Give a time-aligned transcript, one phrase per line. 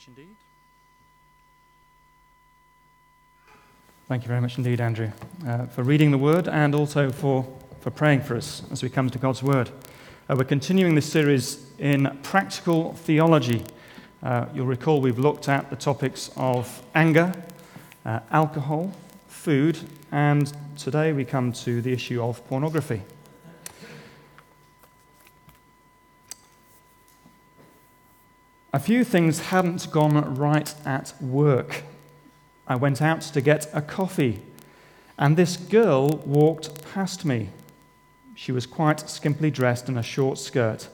[0.00, 0.34] much indeed.
[4.08, 5.10] Thank you very much indeed, Andrew,
[5.46, 7.46] uh, for reading the word and also for,
[7.80, 9.68] for praying for us as we come to God's word.
[10.28, 13.62] Uh, we're continuing this series in practical theology.
[14.22, 17.34] Uh, you'll recall we've looked at the topics of anger,
[18.06, 18.94] uh, alcohol,
[19.28, 19.78] food,
[20.12, 23.02] and today we come to the issue of pornography.
[28.72, 31.82] A few things hadn't gone right at work.
[32.68, 34.42] I went out to get a coffee,
[35.18, 37.48] and this girl walked past me.
[38.36, 40.88] She was quite skimpily dressed in a short skirt,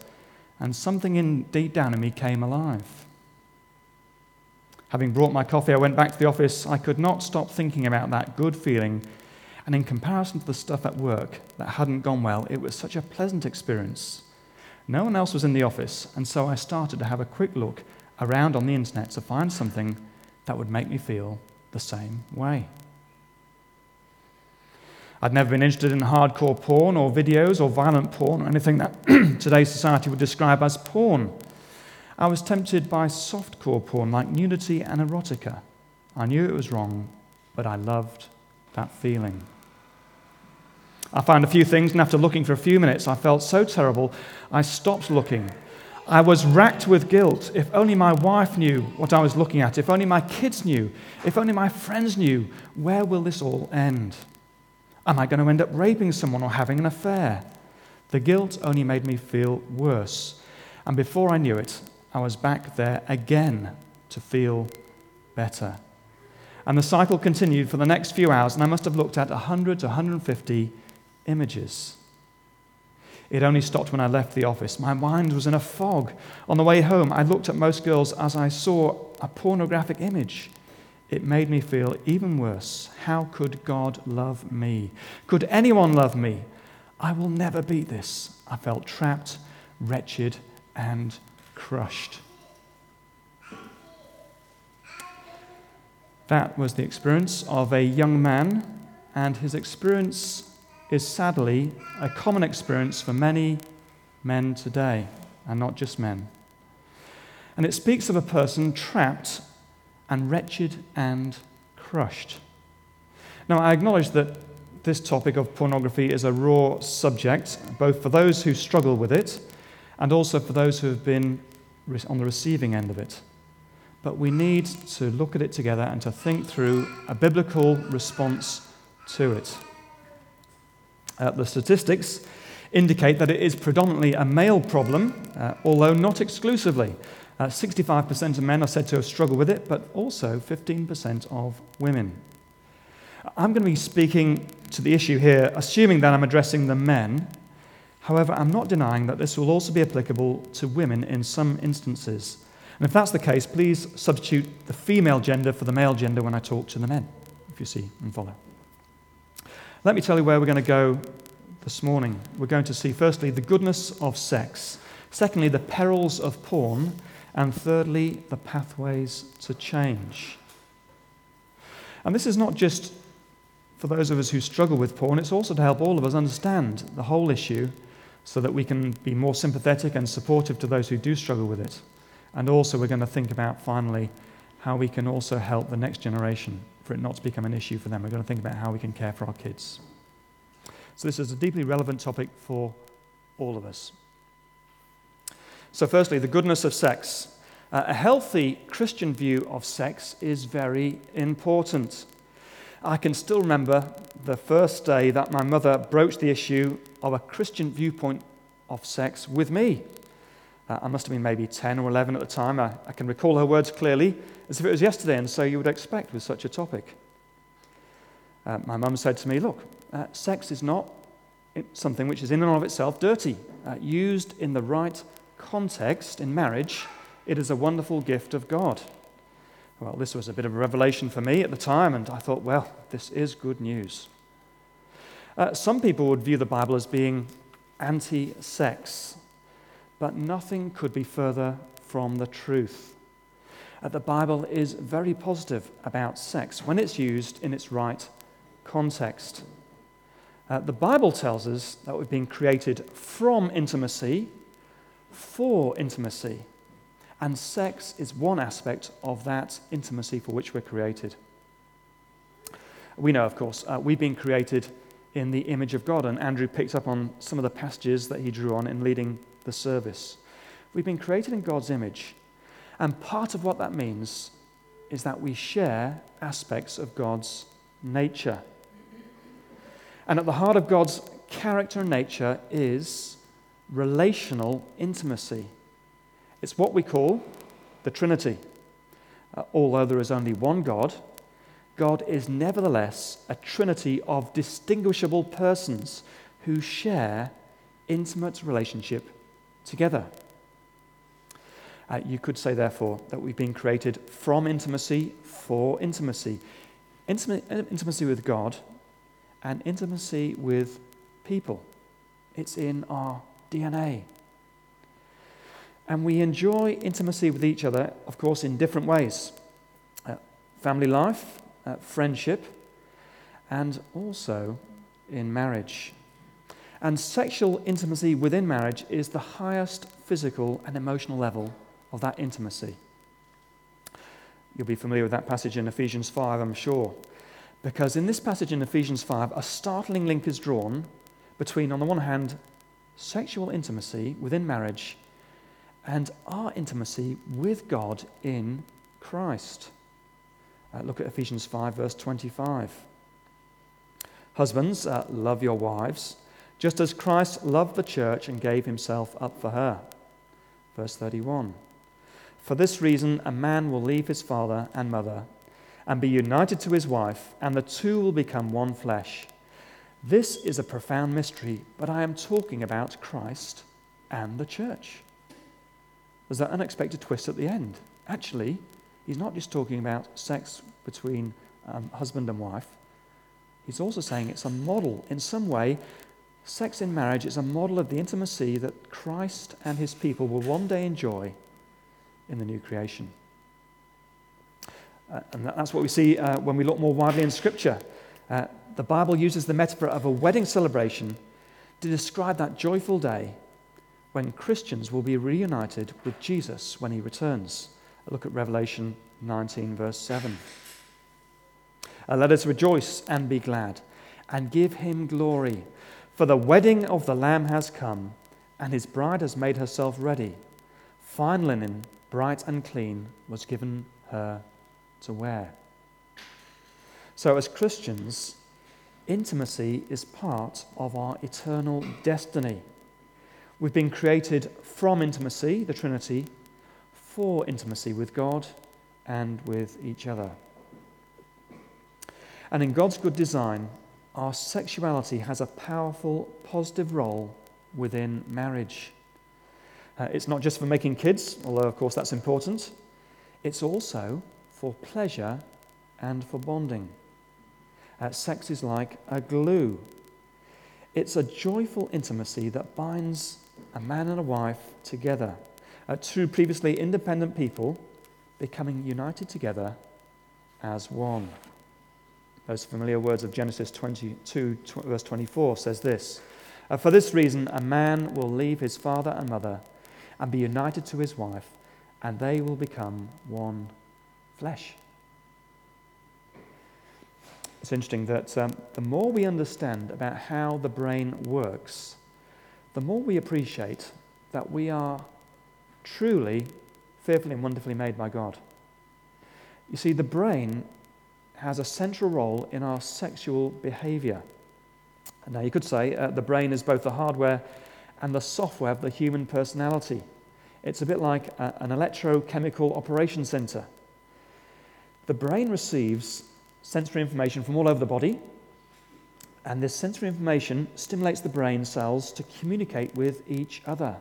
[0.58, 3.04] and something in, deep down in me came alive.
[4.88, 6.66] Having brought my coffee, I went back to the office.
[6.66, 9.02] I could not stop thinking about that good feeling.
[9.66, 12.96] And in comparison to the stuff at work that hadn't gone well, it was such
[12.96, 14.22] a pleasant experience.
[14.88, 17.50] No one else was in the office, and so I started to have a quick
[17.54, 17.82] look
[18.20, 19.96] around on the internet to find something
[20.44, 21.40] that would make me feel
[21.72, 22.68] the same way.
[25.20, 29.02] I'd never been interested in hardcore porn or videos or violent porn or anything that
[29.40, 31.32] today's society would describe as porn.
[32.18, 35.60] I was tempted by softcore porn like nudity and erotica.
[36.16, 37.08] I knew it was wrong,
[37.54, 38.26] but I loved
[38.74, 39.42] that feeling.
[41.12, 43.64] I found a few things, and after looking for a few minutes, I felt so
[43.64, 44.12] terrible,
[44.50, 45.50] I stopped looking.
[46.08, 47.50] I was racked with guilt.
[47.54, 50.90] If only my wife knew what I was looking at, if only my kids knew,
[51.24, 54.16] if only my friends knew, where will this all end?
[55.06, 57.44] Am I going to end up raping someone or having an affair?
[58.10, 60.40] The guilt only made me feel worse.
[60.86, 61.80] And before I knew it,
[62.14, 63.76] I was back there again
[64.10, 64.68] to feel
[65.34, 65.76] better.
[66.66, 69.30] And the cycle continued for the next few hours, and I must have looked at
[69.30, 70.72] 100 to 150
[71.26, 71.96] images.
[73.28, 74.78] It only stopped when I left the office.
[74.78, 76.12] My mind was in a fog.
[76.48, 80.50] On the way home, I looked at most girls as I saw a pornographic image.
[81.10, 82.90] It made me feel even worse.
[83.04, 84.90] How could God love me?
[85.26, 86.42] Could anyone love me?
[86.98, 88.30] I will never beat this.
[88.46, 89.38] I felt trapped,
[89.80, 90.38] wretched,
[90.74, 91.16] and
[91.54, 92.20] crushed.
[96.28, 98.64] That was the experience of a young man,
[99.14, 100.45] and his experience
[100.90, 103.58] is sadly a common experience for many
[104.22, 105.06] men today,
[105.46, 106.28] and not just men.
[107.56, 109.40] And it speaks of a person trapped
[110.08, 111.36] and wretched and
[111.76, 112.38] crushed.
[113.48, 114.38] Now, I acknowledge that
[114.82, 119.40] this topic of pornography is a raw subject, both for those who struggle with it
[119.98, 121.40] and also for those who have been
[122.08, 123.20] on the receiving end of it.
[124.02, 128.68] But we need to look at it together and to think through a biblical response
[129.14, 129.56] to it.
[131.18, 132.20] Uh, the statistics
[132.72, 136.94] indicate that it is predominantly a male problem, uh, although not exclusively.
[137.38, 141.60] Uh, 65% of men are said to have struggled with it, but also 15% of
[141.78, 142.14] women.
[143.36, 147.28] I'm going to be speaking to the issue here, assuming that I'm addressing the men.
[148.00, 152.38] However, I'm not denying that this will also be applicable to women in some instances.
[152.78, 156.34] And if that's the case, please substitute the female gender for the male gender when
[156.34, 157.08] I talk to the men,
[157.52, 158.34] if you see and follow.
[159.86, 160.98] Let me tell you where we're going to go
[161.60, 162.20] this morning.
[162.38, 164.78] We're going to see, firstly, the goodness of sex,
[165.12, 166.92] secondly, the perils of porn,
[167.36, 170.38] and thirdly, the pathways to change.
[172.04, 172.94] And this is not just
[173.78, 176.14] for those of us who struggle with porn, it's also to help all of us
[176.14, 177.68] understand the whole issue
[178.24, 181.60] so that we can be more sympathetic and supportive to those who do struggle with
[181.60, 181.80] it.
[182.34, 184.10] And also, we're going to think about finally
[184.58, 187.78] how we can also help the next generation for it not to become an issue
[187.78, 188.02] for them.
[188.02, 189.80] We're going to think about how we can care for our kids.
[190.96, 192.72] So, this is a deeply relevant topic for
[193.38, 193.92] all of us.
[195.72, 197.28] So, firstly, the goodness of sex.
[197.72, 202.06] Uh, a healthy Christian view of sex is very important.
[202.82, 203.92] I can still remember
[204.24, 208.22] the first day that my mother broached the issue of a Christian viewpoint
[208.70, 209.82] of sex with me.
[210.68, 212.60] Uh, I must have been maybe 10 or 11 at the time.
[212.60, 214.16] I, I can recall her words clearly
[214.48, 216.94] as if it was yesterday, and so you would expect with such a topic.
[218.44, 219.62] Uh, my mum said to me, Look,
[219.92, 220.90] uh, sex is not
[221.72, 223.36] something which is in and of itself dirty.
[223.66, 225.02] Uh, used in the right
[225.38, 226.86] context in marriage,
[227.26, 228.80] it is a wonderful gift of God.
[229.80, 232.18] Well, this was a bit of a revelation for me at the time, and I
[232.18, 234.08] thought, well, this is good news.
[235.36, 237.26] Uh, some people would view the Bible as being
[237.78, 239.16] anti sex,
[239.98, 242.95] but nothing could be further from the truth.
[243.88, 248.08] The Bible is very positive about sex when it's used in its right
[248.64, 249.44] context.
[250.50, 254.28] Uh, the Bible tells us that we've been created from intimacy
[255.12, 256.40] for intimacy.
[257.20, 261.14] And sex is one aspect of that intimacy for which we're created.
[262.96, 264.66] We know, of course, uh, we've been created
[265.14, 268.20] in the image of God, and Andrew picked up on some of the passages that
[268.20, 270.18] he drew on in leading the service.
[270.74, 272.14] We've been created in God's image,
[272.78, 274.30] and part of what that means
[274.90, 277.46] is that we share aspects of God's
[277.82, 278.42] nature.
[280.06, 283.16] And at the heart of God's character and nature is
[283.70, 285.46] relational intimacy.
[286.42, 287.24] It's what we call
[287.82, 288.38] the Trinity.
[289.34, 290.94] Uh, although there is only one God,
[291.76, 296.02] God is nevertheless a trinity of distinguishable persons
[296.44, 297.30] who share
[297.88, 299.08] intimate relationship
[299.64, 300.06] together.
[301.88, 306.40] Uh, you could say, therefore, that we've been created from intimacy for intimacy.
[307.08, 308.56] Intima- intimacy with God
[309.44, 310.80] and intimacy with
[311.24, 311.62] people.
[312.34, 314.02] It's in our DNA.
[315.88, 319.32] And we enjoy intimacy with each other, of course, in different ways
[320.04, 320.16] uh,
[320.60, 322.44] family life, uh, friendship,
[323.48, 324.58] and also
[325.10, 325.92] in marriage.
[326.82, 331.54] And sexual intimacy within marriage is the highest physical and emotional level
[331.96, 332.76] of that intimacy.
[334.54, 336.94] You'll be familiar with that passage in Ephesians 5, I'm sure.
[337.62, 340.84] Because in this passage in Ephesians 5, a startling link is drawn
[341.38, 342.38] between, on the one hand,
[342.96, 344.98] sexual intimacy within marriage
[345.86, 348.62] and our intimacy with God in
[349.00, 349.70] Christ.
[350.74, 352.70] Uh, look at Ephesians 5, verse 25.
[354.34, 356.16] Husbands, uh, love your wives,
[356.58, 359.80] just as Christ loved the church and gave himself up for her.
[360.76, 361.54] Verse 31.
[362.46, 365.24] For this reason, a man will leave his father and mother
[365.84, 369.26] and be united to his wife, and the two will become one flesh.
[370.04, 373.64] This is a profound mystery, but I am talking about Christ
[374.12, 375.02] and the church.
[376.28, 377.78] There's that unexpected twist at the end.
[378.06, 378.58] Actually,
[379.08, 381.34] he's not just talking about sex between
[381.66, 382.68] um, husband and wife,
[383.66, 385.04] he's also saying it's a model.
[385.10, 385.78] In some way,
[386.44, 390.42] sex in marriage is a model of the intimacy that Christ and his people will
[390.42, 391.32] one day enjoy
[392.28, 393.10] in the new creation.
[395.12, 397.78] Uh, and that's what we see uh, when we look more widely in Scripture.
[398.28, 401.16] Uh, the Bible uses the metaphor of a wedding celebration
[401.80, 403.34] to describe that joyful day
[404.12, 407.68] when Christians will be reunited with Jesus when he returns.
[408.10, 410.36] Look at Revelation 19, verse 7.
[412.08, 413.80] Uh, let us rejoice and be glad
[414.28, 415.64] and give him glory,
[416.14, 418.14] for the wedding of the Lamb has come,
[418.58, 420.34] and his bride has made herself ready.
[421.00, 421.84] Fine linen,
[422.16, 424.40] bright and clean, was given her
[425.02, 425.52] to wear.
[427.14, 428.36] So, as Christians,
[429.06, 432.62] intimacy is part of our eternal destiny.
[433.60, 436.24] We've been created from intimacy, the Trinity,
[436.94, 438.46] for intimacy with God
[439.04, 440.30] and with each other.
[442.50, 443.68] And in God's good design,
[444.14, 447.36] our sexuality has a powerful, positive role
[447.74, 448.94] within marriage.
[449.98, 452.70] Uh, it's not just for making kids, although, of course, that's important.
[453.42, 455.40] It's also for pleasure
[456.00, 456.88] and for bonding.
[458.00, 459.78] Uh, sex is like a glue.
[460.94, 463.38] It's a joyful intimacy that binds
[463.74, 465.34] a man and a wife together,
[465.88, 467.80] uh, two previously independent people
[468.38, 469.74] becoming united together
[470.62, 471.28] as one.
[472.46, 476.20] Those familiar words of Genesis 22, verse 24 says this
[476.70, 479.60] uh, For this reason, a man will leave his father and mother
[480.18, 481.48] and be united to his wife,
[482.02, 483.68] and they will become one
[484.38, 484.74] flesh.
[487.62, 491.96] It's interesting that um, the more we understand about how the brain works,
[492.74, 493.90] the more we appreciate
[494.32, 495.04] that we are
[495.82, 496.46] truly
[497.02, 498.36] fearfully and wonderfully made by God.
[499.70, 500.64] You see, the brain
[501.36, 504.22] has a central role in our sexual behavior.
[505.28, 507.42] Now, you could say uh, the brain is both the hardware
[508.02, 510.02] and the software of the human personality.
[510.62, 513.64] It's a bit like a, an electrochemical operation center.
[515.06, 516.24] The brain receives
[516.62, 518.18] sensory information from all over the body
[519.46, 523.96] and this sensory information stimulates the brain cells to communicate with each other.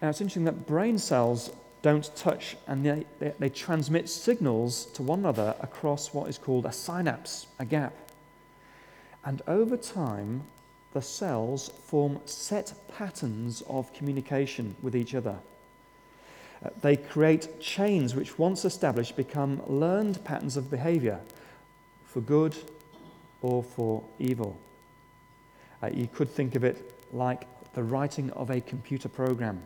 [0.00, 1.50] Now, it's interesting that brain cells
[1.82, 6.66] don't touch and they, they, they, transmit signals to one another across what is called
[6.66, 7.94] a synapse, a gap.
[9.24, 10.44] And over time,
[10.92, 15.36] the cells form set patterns of communication with each other.
[16.64, 21.20] Uh, they create chains which, once established, become learned patterns of behavior
[22.04, 22.56] for good
[23.40, 24.58] or for evil.
[25.82, 29.62] Uh, you could think of it like the writing of a computer program.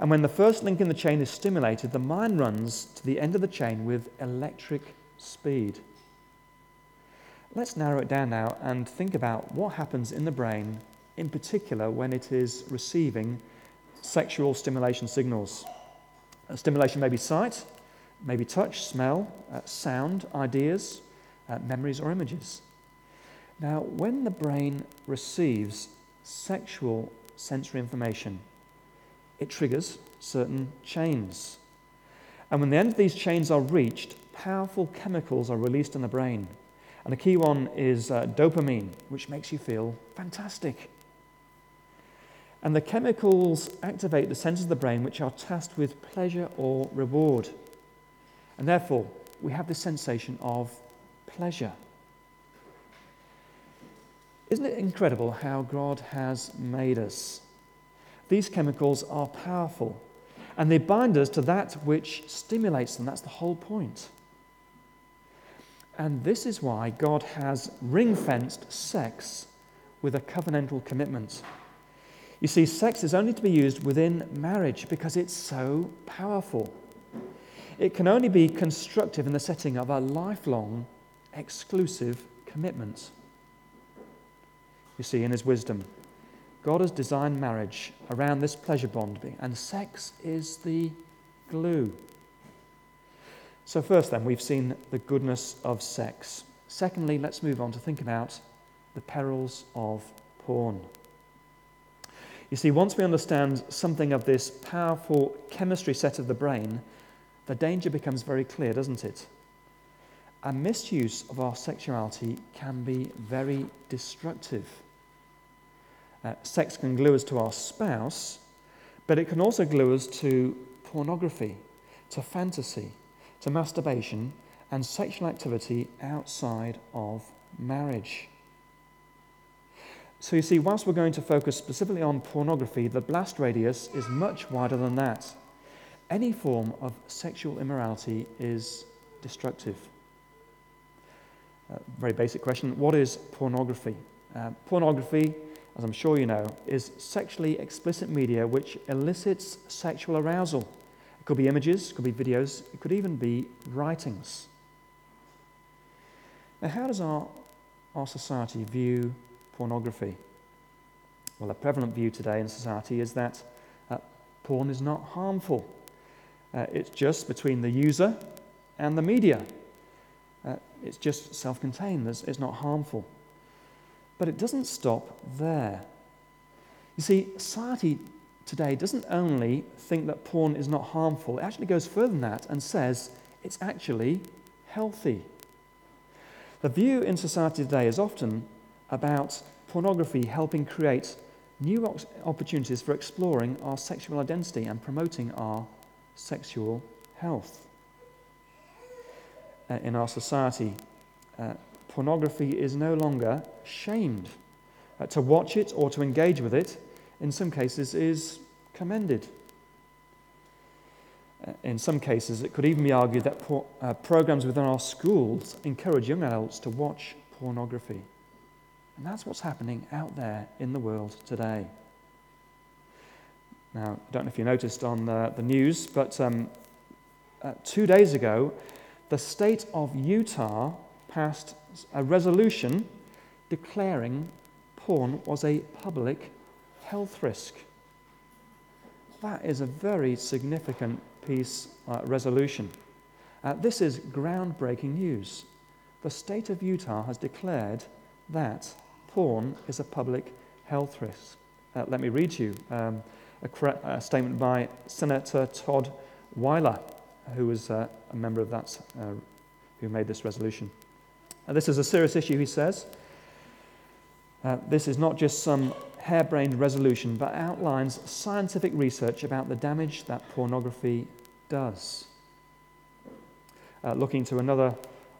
[0.00, 3.20] And when the first link in the chain is stimulated, the mind runs to the
[3.20, 4.82] end of the chain with electric
[5.16, 5.78] speed.
[7.54, 10.80] Let's narrow it down now and think about what happens in the brain,
[11.18, 13.38] in particular when it is receiving
[14.00, 15.66] sexual stimulation signals.
[16.48, 17.62] Uh, stimulation may be sight,
[18.24, 21.02] maybe touch, smell, uh, sound, ideas,
[21.50, 22.62] uh, memories, or images.
[23.60, 25.88] Now, when the brain receives
[26.24, 28.40] sexual sensory information,
[29.38, 31.58] it triggers certain chains.
[32.50, 36.08] And when the end of these chains are reached, powerful chemicals are released in the
[36.08, 36.48] brain.
[37.04, 40.90] And a key one is uh, dopamine, which makes you feel fantastic.
[42.62, 46.88] And the chemicals activate the centers of the brain which are tasked with pleasure or
[46.92, 47.48] reward.
[48.56, 49.08] And therefore,
[49.40, 50.70] we have this sensation of
[51.26, 51.72] pleasure.
[54.48, 57.40] Isn't it incredible how God has made us?
[58.28, 60.00] These chemicals are powerful
[60.56, 63.06] and they bind us to that which stimulates them.
[63.06, 64.08] That's the whole point.
[65.98, 69.46] And this is why God has ring fenced sex
[70.00, 71.42] with a covenantal commitment.
[72.40, 76.72] You see, sex is only to be used within marriage because it's so powerful.
[77.78, 80.86] It can only be constructive in the setting of a lifelong,
[81.34, 83.10] exclusive commitment.
[84.98, 85.84] You see, in His wisdom,
[86.62, 90.90] God has designed marriage around this pleasure bond, and sex is the
[91.50, 91.92] glue.
[93.64, 96.44] So, first, then, we've seen the goodness of sex.
[96.68, 98.38] Secondly, let's move on to think about
[98.94, 100.02] the perils of
[100.40, 100.80] porn.
[102.50, 106.82] You see, once we understand something of this powerful chemistry set of the brain,
[107.46, 109.26] the danger becomes very clear, doesn't it?
[110.44, 114.68] A misuse of our sexuality can be very destructive.
[116.24, 118.38] Uh, sex can glue us to our spouse,
[119.06, 121.56] but it can also glue us to pornography,
[122.10, 122.90] to fantasy,
[123.42, 124.32] to masturbation,
[124.70, 127.22] and sexual activity outside of
[127.58, 128.28] marriage.
[130.20, 134.08] So you see, whilst we're going to focus specifically on pornography, the blast radius is
[134.08, 135.30] much wider than that.
[136.08, 138.84] Any form of sexual immorality is
[139.20, 139.76] destructive.
[141.72, 143.96] Uh, very basic question what is pornography?
[144.34, 145.34] Uh, pornography
[145.76, 150.68] as I'm sure you know, is sexually explicit media which elicits sexual arousal.
[151.22, 154.48] It could be images, it could be videos, it could even be writings.
[156.60, 157.28] Now, how does our,
[157.94, 159.14] our society view
[159.56, 160.16] pornography?
[161.38, 163.40] Well, a prevalent view today in society is that
[163.88, 163.98] uh,
[164.42, 165.64] porn is not harmful.
[166.52, 168.16] Uh, it's just between the user
[168.80, 169.46] and the media.
[170.44, 173.06] Uh, it's just self contained, it's not harmful.
[174.18, 175.82] But it doesn't stop there.
[176.96, 178.00] You see, society
[178.46, 182.46] today doesn't only think that porn is not harmful, it actually goes further than that
[182.46, 183.10] and says
[183.42, 184.20] it's actually
[184.68, 185.22] healthy.
[186.62, 188.44] The view in society today is often
[188.90, 191.16] about pornography helping create
[191.60, 195.66] new opportunities for exploring our sexual identity and promoting our
[196.14, 196.82] sexual
[197.16, 197.66] health.
[199.70, 200.74] Uh, in our society,
[201.38, 201.54] uh,
[201.88, 204.28] pornography is no longer shamed.
[205.00, 206.76] Uh, to watch it or to engage with it,
[207.22, 208.40] in some cases, is
[208.74, 209.26] commended.
[211.46, 214.80] Uh, in some cases, it could even be argued that por- uh, programs within our
[214.80, 218.02] schools encourage young adults to watch pornography.
[218.96, 221.66] And that's what's happening out there in the world today.
[223.74, 226.50] Now, I don't know if you noticed on the, the news, but um,
[227.40, 228.52] uh, two days ago,
[229.08, 230.72] the state of Utah
[231.08, 231.54] passed
[231.94, 232.86] a resolution
[233.48, 234.28] declaring
[234.76, 236.30] porn was a public
[236.92, 237.54] health risk.
[239.22, 242.68] That is a very significant piece uh, resolution.
[243.42, 245.46] Uh, this is groundbreaking news.
[246.02, 247.82] The state of Utah has declared
[248.28, 248.68] that
[249.08, 250.34] porn is a public
[250.66, 251.38] health risk.
[251.74, 253.02] Uh, let me read you um,
[253.42, 255.90] a, a, statement by Senator Todd
[256.36, 256.78] Weiler,
[257.34, 259.14] who was uh, a member of that, uh,
[259.80, 260.70] who made this resolution.
[261.46, 262.84] And this is a serious issue, he says.
[264.44, 265.72] Uh, this is not just some
[266.02, 271.06] harebrained resolution, but outlines scientific research about the damage that pornography
[271.48, 272.06] does.
[273.84, 274.74] Uh, looking to another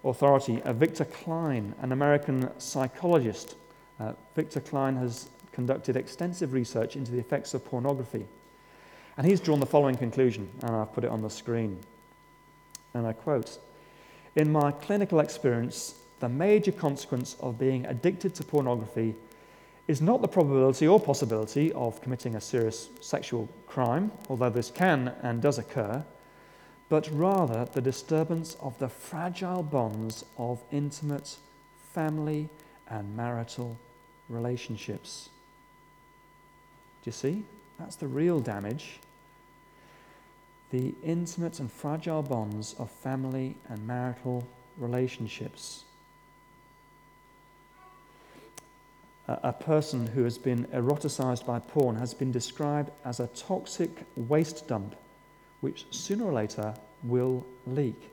[0.04, 3.54] authority, uh, Victor Cline, an American psychologist.
[4.00, 8.26] Uh, Victor Cline has conducted extensive research into the effects of pornography.
[9.16, 11.78] And he's drawn the following conclusion, and I've put it on the screen.
[12.94, 13.58] And I quote
[14.34, 19.14] In my clinical experience, the major consequence of being addicted to pornography
[19.88, 25.12] is not the probability or possibility of committing a serious sexual crime, although this can
[25.22, 26.04] and does occur,
[26.88, 31.36] but rather the disturbance of the fragile bonds of intimate
[31.92, 32.48] family
[32.88, 33.76] and marital
[34.28, 35.30] relationships.
[37.02, 37.44] Do you see?
[37.78, 39.00] That's the real damage.
[40.70, 44.46] The intimate and fragile bonds of family and marital
[44.78, 45.84] relationships.
[49.28, 54.66] A person who has been eroticized by porn has been described as a toxic waste
[54.66, 54.96] dump,
[55.60, 56.74] which sooner or later
[57.04, 58.10] will leak.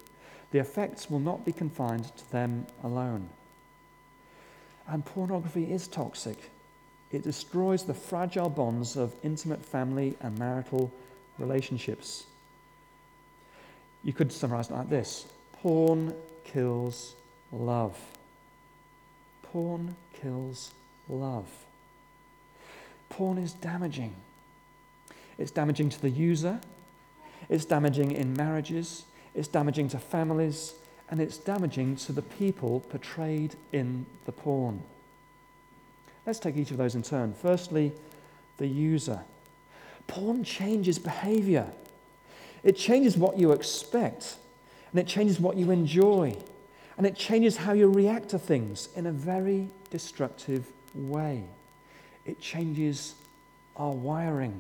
[0.51, 3.29] The effects will not be confined to them alone.
[4.87, 6.51] And pornography is toxic.
[7.11, 10.91] It destroys the fragile bonds of intimate family and marital
[11.37, 12.25] relationships.
[14.03, 16.13] You could summarize it like this porn
[16.45, 17.15] kills
[17.51, 17.97] love.
[19.43, 20.71] Porn kills
[21.09, 21.47] love.
[23.09, 24.15] Porn is damaging.
[25.37, 26.59] It's damaging to the user,
[27.47, 30.73] it's damaging in marriages, it's damaging to families,
[31.09, 34.83] and it's damaging to the people portrayed in the porn.
[36.25, 37.33] Let's take each of those in turn.
[37.33, 37.93] Firstly,
[38.57, 39.21] the user.
[40.07, 41.67] Porn changes behavior.
[42.61, 44.35] It changes what you expect,
[44.91, 46.35] and it changes what you enjoy,
[46.97, 51.43] and it changes how you react to things in a very destructive way.
[52.25, 53.15] It changes
[53.75, 54.59] our wiring.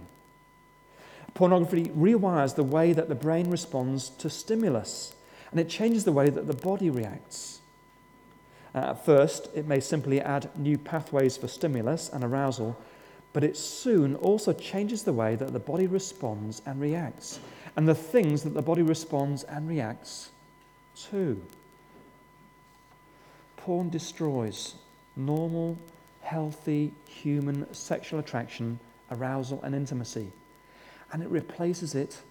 [1.33, 5.13] Pornography rewires the way that the brain responds to stimulus,
[5.51, 7.59] and it changes the way that the body reacts.
[8.73, 12.77] Uh, at first, it may simply add new pathways for stimulus and arousal,
[13.33, 17.39] but it soon also changes the way that the body responds and reacts,
[17.75, 20.29] and the things that the body responds and reacts
[21.09, 21.41] to.
[23.57, 24.75] Porn destroys
[25.15, 25.77] normal
[26.29, 30.31] healthy human sexual attraction, arousal, and intimacy.
[31.11, 32.21] And it replaces it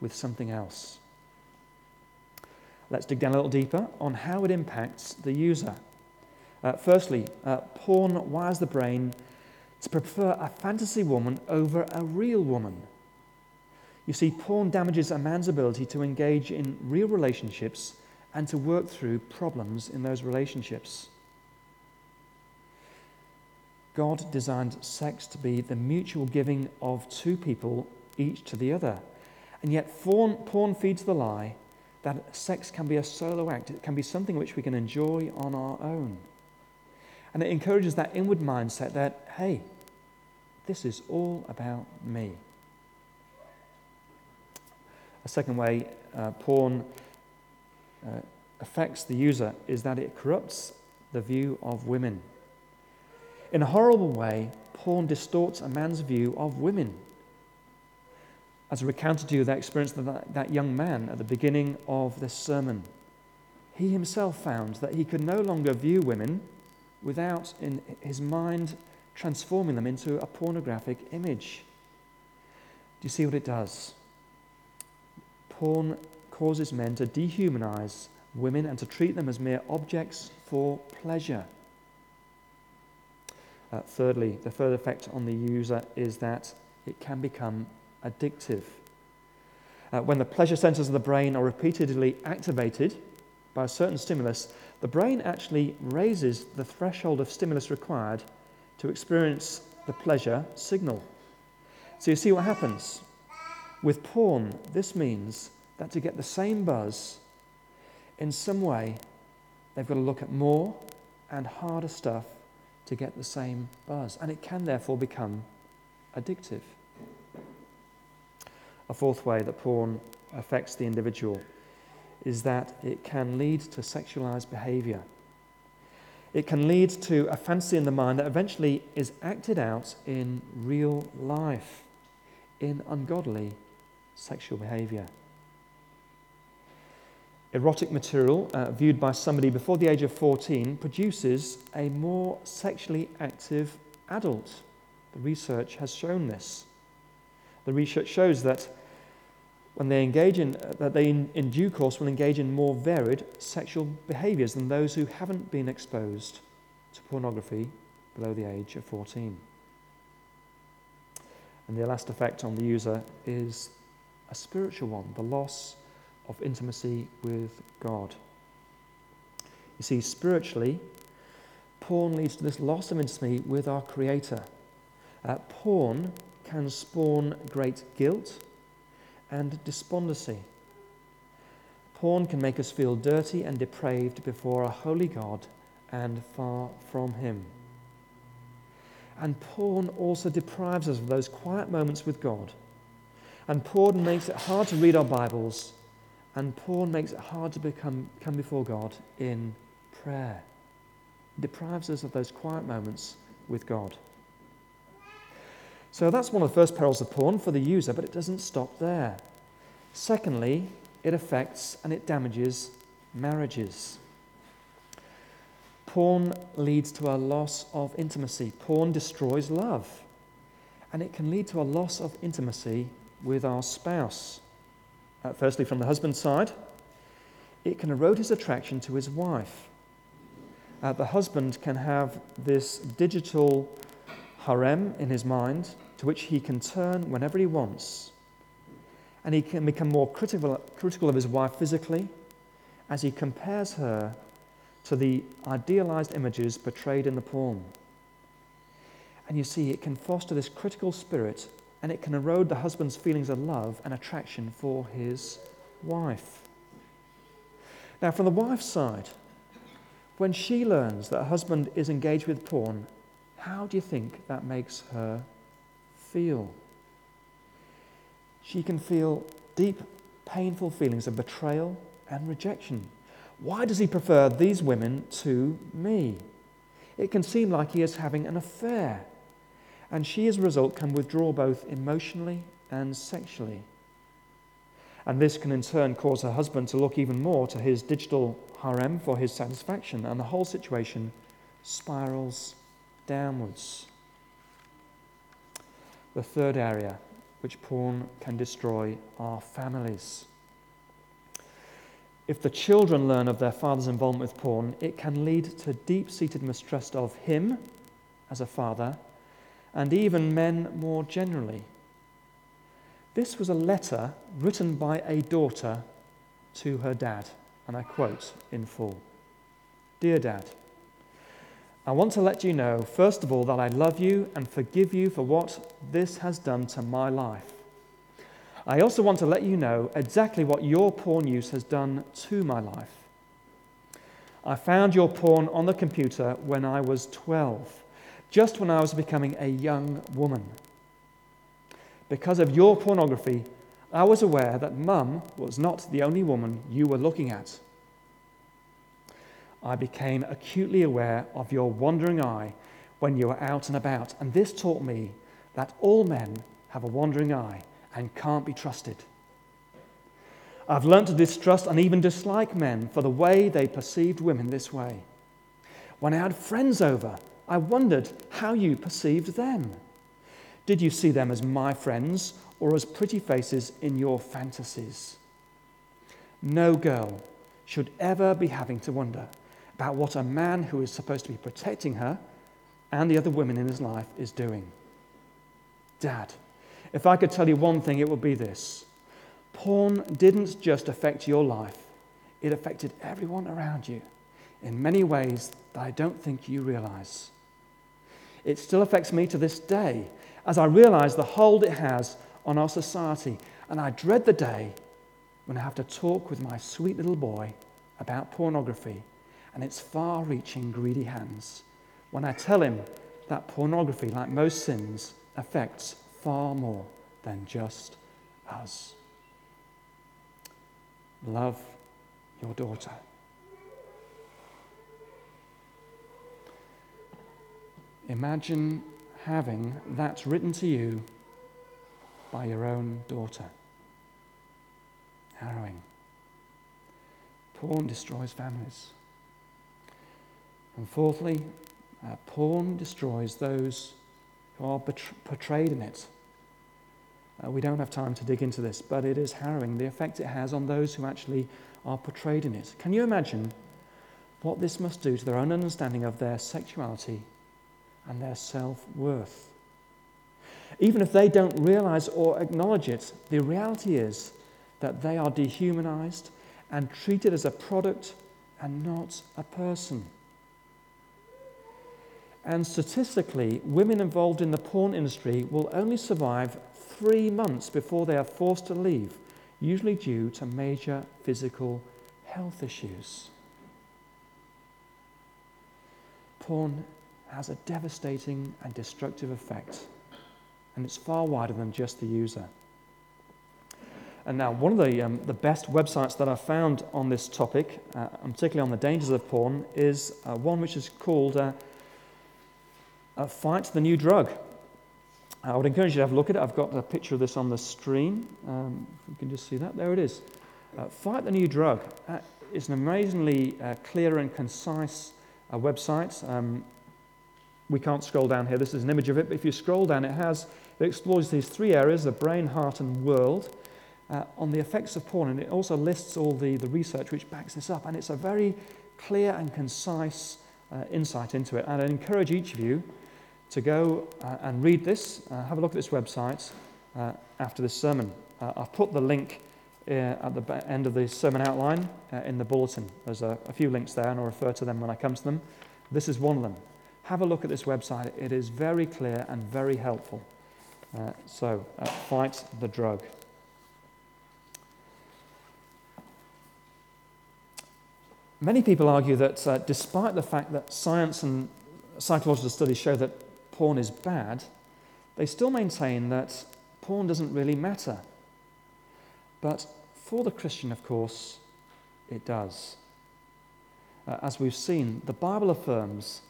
[0.00, 0.98] with something else.
[2.90, 5.74] Let's dig down a little deeper on how it impacts the user.
[6.62, 9.12] Uh, firstly, uh, porn wires the brain
[9.80, 12.82] to prefer a fantasy woman over a real woman.
[14.06, 17.94] You see, porn damages a man's ability to engage in real relationships
[18.32, 21.08] and to work through problems in those relationships.
[23.94, 27.86] God designed sex to be the mutual giving of two people,
[28.18, 28.98] each to the other.
[29.62, 31.54] And yet, porn, porn feeds the lie
[32.02, 35.32] that sex can be a solo act, it can be something which we can enjoy
[35.36, 36.18] on our own.
[37.32, 39.62] And it encourages that inward mindset that, hey,
[40.66, 42.32] this is all about me.
[45.24, 46.84] A second way uh, porn
[48.06, 48.20] uh,
[48.60, 50.72] affects the user is that it corrupts
[51.12, 52.20] the view of women.
[53.54, 56.92] In a horrible way, porn distorts a man's view of women.
[58.68, 61.78] As I recounted to you that experience of that, that young man at the beginning
[61.86, 62.82] of this sermon,
[63.76, 66.40] he himself found that he could no longer view women
[67.00, 68.76] without, in his mind,
[69.14, 71.62] transforming them into a pornographic image.
[73.00, 73.94] Do you see what it does?
[75.48, 75.96] Porn
[76.32, 81.44] causes men to dehumanize women and to treat them as mere objects for pleasure.
[83.74, 86.54] Uh, thirdly, the third effect on the user is that
[86.86, 87.66] it can become
[88.04, 88.62] addictive.
[89.92, 92.94] Uh, when the pleasure centers of the brain are repeatedly activated
[93.52, 98.22] by a certain stimulus, the brain actually raises the threshold of stimulus required
[98.78, 101.02] to experience the pleasure signal.
[101.98, 103.00] So you see what happens.
[103.82, 107.18] With porn, this means that to get the same buzz,
[108.18, 108.94] in some way,
[109.74, 110.76] they've got to look at more
[111.32, 112.24] and harder stuff
[112.86, 114.18] to get the same buzz.
[114.20, 115.44] And it can therefore become
[116.16, 116.60] addictive.
[118.88, 120.00] A fourth way that porn
[120.34, 121.40] affects the individual
[122.24, 125.02] is that it can lead to sexualized behavior.
[126.32, 130.42] It can lead to a fantasy in the mind that eventually is acted out in
[130.56, 131.82] real life,
[132.60, 133.52] in ungodly
[134.16, 135.06] sexual behavior
[137.54, 143.08] erotic material uh, viewed by somebody before the age of 14 produces a more sexually
[143.20, 143.78] active
[144.10, 144.62] adult.
[145.12, 146.64] The research has shown this.
[147.64, 148.68] The research shows that
[149.74, 152.74] when they engage in, uh, that they in, in due course will engage in more
[152.74, 156.40] varied sexual behaviors than those who haven't been exposed
[156.92, 157.68] to pornography
[158.16, 159.36] below the age of 14.
[161.66, 163.70] And the last effect on the user is
[164.30, 165.76] a spiritual one the loss
[166.28, 168.14] of intimacy with God.
[169.78, 170.80] You see, spiritually,
[171.80, 174.42] porn leads to this loss of intimacy with our Creator.
[175.24, 176.12] Uh, porn
[176.44, 178.42] can spawn great guilt
[179.30, 180.38] and despondency.
[181.94, 185.46] Porn can make us feel dirty and depraved before a holy God
[185.90, 187.44] and far from Him.
[189.20, 192.52] And porn also deprives us of those quiet moments with God.
[193.48, 195.72] And porn makes it hard to read our Bibles.
[196.36, 199.54] And porn makes it hard to become, come before God in
[200.02, 200.42] prayer.
[201.38, 203.16] It deprives us of those quiet moments
[203.48, 203.96] with God.
[205.92, 208.40] So that's one of the first perils of porn for the user, but it doesn't
[208.40, 209.16] stop there.
[209.92, 210.68] Secondly,
[211.04, 212.70] it affects and it damages
[213.14, 213.98] marriages.
[215.86, 218.52] Porn leads to a loss of intimacy.
[218.58, 220.02] Porn destroys love.
[220.92, 222.88] And it can lead to a loss of intimacy
[223.22, 224.40] with our spouse.
[225.24, 226.52] Uh, firstly, from the husband's side,
[227.64, 229.68] it can erode his attraction to his wife.
[230.82, 233.66] Uh, the husband can have this digital
[234.40, 238.12] harem in his mind to which he can turn whenever he wants.
[239.24, 242.06] And he can become more critical, critical of his wife physically
[242.90, 244.14] as he compares her
[244.84, 247.64] to the idealized images portrayed in the porn.
[249.26, 251.48] And you see, it can foster this critical spirit
[251.84, 255.38] and it can erode the husband's feelings of love and attraction for his
[255.82, 256.40] wife.
[258.00, 259.10] Now, from the wife's side,
[260.16, 262.86] when she learns that her husband is engaged with porn,
[263.36, 265.22] how do you think that makes her
[265.94, 266.54] feel?
[268.42, 269.22] She can feel
[269.54, 269.82] deep,
[270.24, 271.76] painful feelings of betrayal
[272.08, 272.88] and rejection.
[273.40, 276.16] Why does he prefer these women to me?
[276.96, 279.04] It can seem like he is having an affair.
[279.94, 283.62] And she, as a result, can withdraw both emotionally and sexually.
[285.06, 288.36] And this can in turn cause her husband to look even more to his digital
[288.60, 291.12] harem for his satisfaction, and the whole situation
[291.62, 292.56] spirals
[293.06, 293.86] downwards.
[296.14, 296.98] The third area
[297.40, 300.24] which porn can destroy are families.
[302.26, 306.10] If the children learn of their father's involvement with porn, it can lead to deep
[306.10, 307.58] seated mistrust of him
[308.28, 308.98] as a father
[309.74, 311.64] and even men more generally.
[313.14, 315.82] This was a letter written by a daughter
[316.54, 317.28] to her dad,
[317.66, 319.00] and I quote in full
[320.00, 320.44] Dear Dad,
[321.86, 324.94] I want to let you know, first of all, that I love you and forgive
[324.94, 327.52] you for what this has done to my life.
[328.66, 332.42] I also want to let you know exactly what your porn use has done to
[332.42, 332.94] my life.
[334.44, 337.83] I found your porn on the computer when I was 12,
[338.34, 340.42] just when I was becoming a young woman.
[342.08, 343.44] Because of your pornography,
[343.92, 347.60] I was aware that mum was not the only woman you were looking at.
[349.62, 352.54] I became acutely aware of your wandering eye
[352.98, 355.12] when you were out and about, and this taught me
[355.54, 357.62] that all men have a wandering eye
[357.94, 358.96] and can't be trusted.
[360.68, 364.72] I've learnt to distrust and even dislike men for the way they perceived women this
[364.72, 365.04] way.
[366.00, 367.16] When I had friends over,
[367.48, 369.74] I wondered how you perceived them.
[370.66, 375.16] Did you see them as my friends or as pretty faces in your fantasies?
[376.40, 377.22] No girl
[377.66, 379.26] should ever be having to wonder
[379.74, 382.18] about what a man who is supposed to be protecting her
[382.92, 384.64] and the other women in his life is doing.
[386.00, 386.32] Dad,
[386.92, 388.84] if I could tell you one thing, it would be this
[389.52, 391.78] porn didn't just affect your life,
[392.42, 394.02] it affected everyone around you
[394.62, 397.30] in many ways that I don't think you realize.
[398.44, 400.06] It still affects me to this day
[400.46, 404.72] as I realize the hold it has on our society, and I dread the day
[405.46, 407.54] when I have to talk with my sweet little boy
[408.00, 409.02] about pornography
[409.54, 411.62] and its far reaching, greedy hands.
[412.10, 412.80] When I tell him
[413.28, 416.84] that pornography, like most sins, affects far more
[417.22, 417.96] than just
[418.50, 418.94] us.
[421.26, 421.58] Love
[422.42, 422.90] your daughter.
[428.08, 428.82] Imagine
[429.24, 431.02] having that written to you
[432.30, 433.44] by your own daughter.
[435.36, 435.80] Harrowing.
[437.54, 438.88] Porn destroys families.
[440.76, 441.44] And fourthly,
[442.04, 443.94] uh, porn destroys those
[444.58, 444.80] who are
[445.24, 446.06] portrayed in it.
[447.42, 450.20] Uh, we don't have time to dig into this, but it is harrowing the effect
[450.20, 451.48] it has on those who actually
[451.86, 452.74] are portrayed in it.
[452.78, 453.52] Can you imagine
[454.42, 457.22] what this must do to their own understanding of their sexuality
[458.08, 459.48] and their self worth?
[460.80, 464.32] Even if they don't realize or acknowledge it, the reality is
[464.80, 466.30] that they are dehumanized
[466.70, 468.14] and treated as a product
[468.60, 470.04] and not a person.
[472.44, 478.16] And statistically, women involved in the porn industry will only survive three months before they
[478.16, 479.14] are forced to leave,
[479.60, 481.80] usually due to major physical
[482.26, 483.30] health issues.
[486.40, 486.84] Porn
[487.34, 489.86] has a devastating and destructive effect,
[490.76, 492.44] and it's far wider than just the user.
[494.26, 497.84] And now, one of the, um, the best websites that I've found on this topic,
[497.94, 501.52] uh, particularly on the dangers of porn, is uh, one which is called uh,
[503.16, 504.30] uh, Fight the New Drug.
[505.42, 506.42] I would encourage you to have a look at it.
[506.42, 508.26] I've got a picture of this on the screen.
[508.48, 509.76] Um, you can just see that.
[509.76, 510.22] There it is.
[510.78, 512.20] Uh, Fight the New Drug uh,
[512.52, 515.12] is an amazingly uh, clear and concise
[515.52, 516.26] uh, website.
[516.26, 516.64] Um,
[517.70, 518.58] we can't scroll down here.
[518.58, 519.28] This is an image of it.
[519.28, 520.46] But if you scroll down, it has
[520.78, 523.54] it explores these three areas: the brain, heart, and world.
[524.10, 527.28] Uh, on the effects of porn, and it also lists all the, the research which
[527.30, 528.54] backs this up, and it's a very
[528.98, 530.36] clear and concise
[530.70, 531.64] uh, insight into it.
[531.66, 532.82] And I encourage each of you
[533.50, 536.52] to go uh, and read this, uh, have a look at this website
[536.96, 538.12] uh, after this sermon.
[538.40, 539.40] Uh, I've put the link
[539.86, 541.88] at the end of the sermon outline
[542.24, 542.88] in the bulletin.
[543.04, 545.24] There's a, a, few links there, and I'll refer to them when I come to
[545.24, 545.42] them.
[545.92, 546.56] This is one of them.
[547.04, 548.12] Have a look at this website.
[548.18, 550.22] It is very clear and very helpful.
[551.26, 551.64] so,
[552.08, 553.02] fight the drug.
[558.40, 561.48] Many people argue that uh, despite the fact that science and
[561.98, 563.10] psychological studies show that
[563.52, 564.44] porn is bad,
[565.16, 566.44] they still maintain that
[566.82, 567.98] porn doesn't really matter.
[569.40, 571.38] But for the Christian, of course,
[572.10, 572.76] it does.
[574.06, 576.20] Uh, as we've seen, the Bible affirms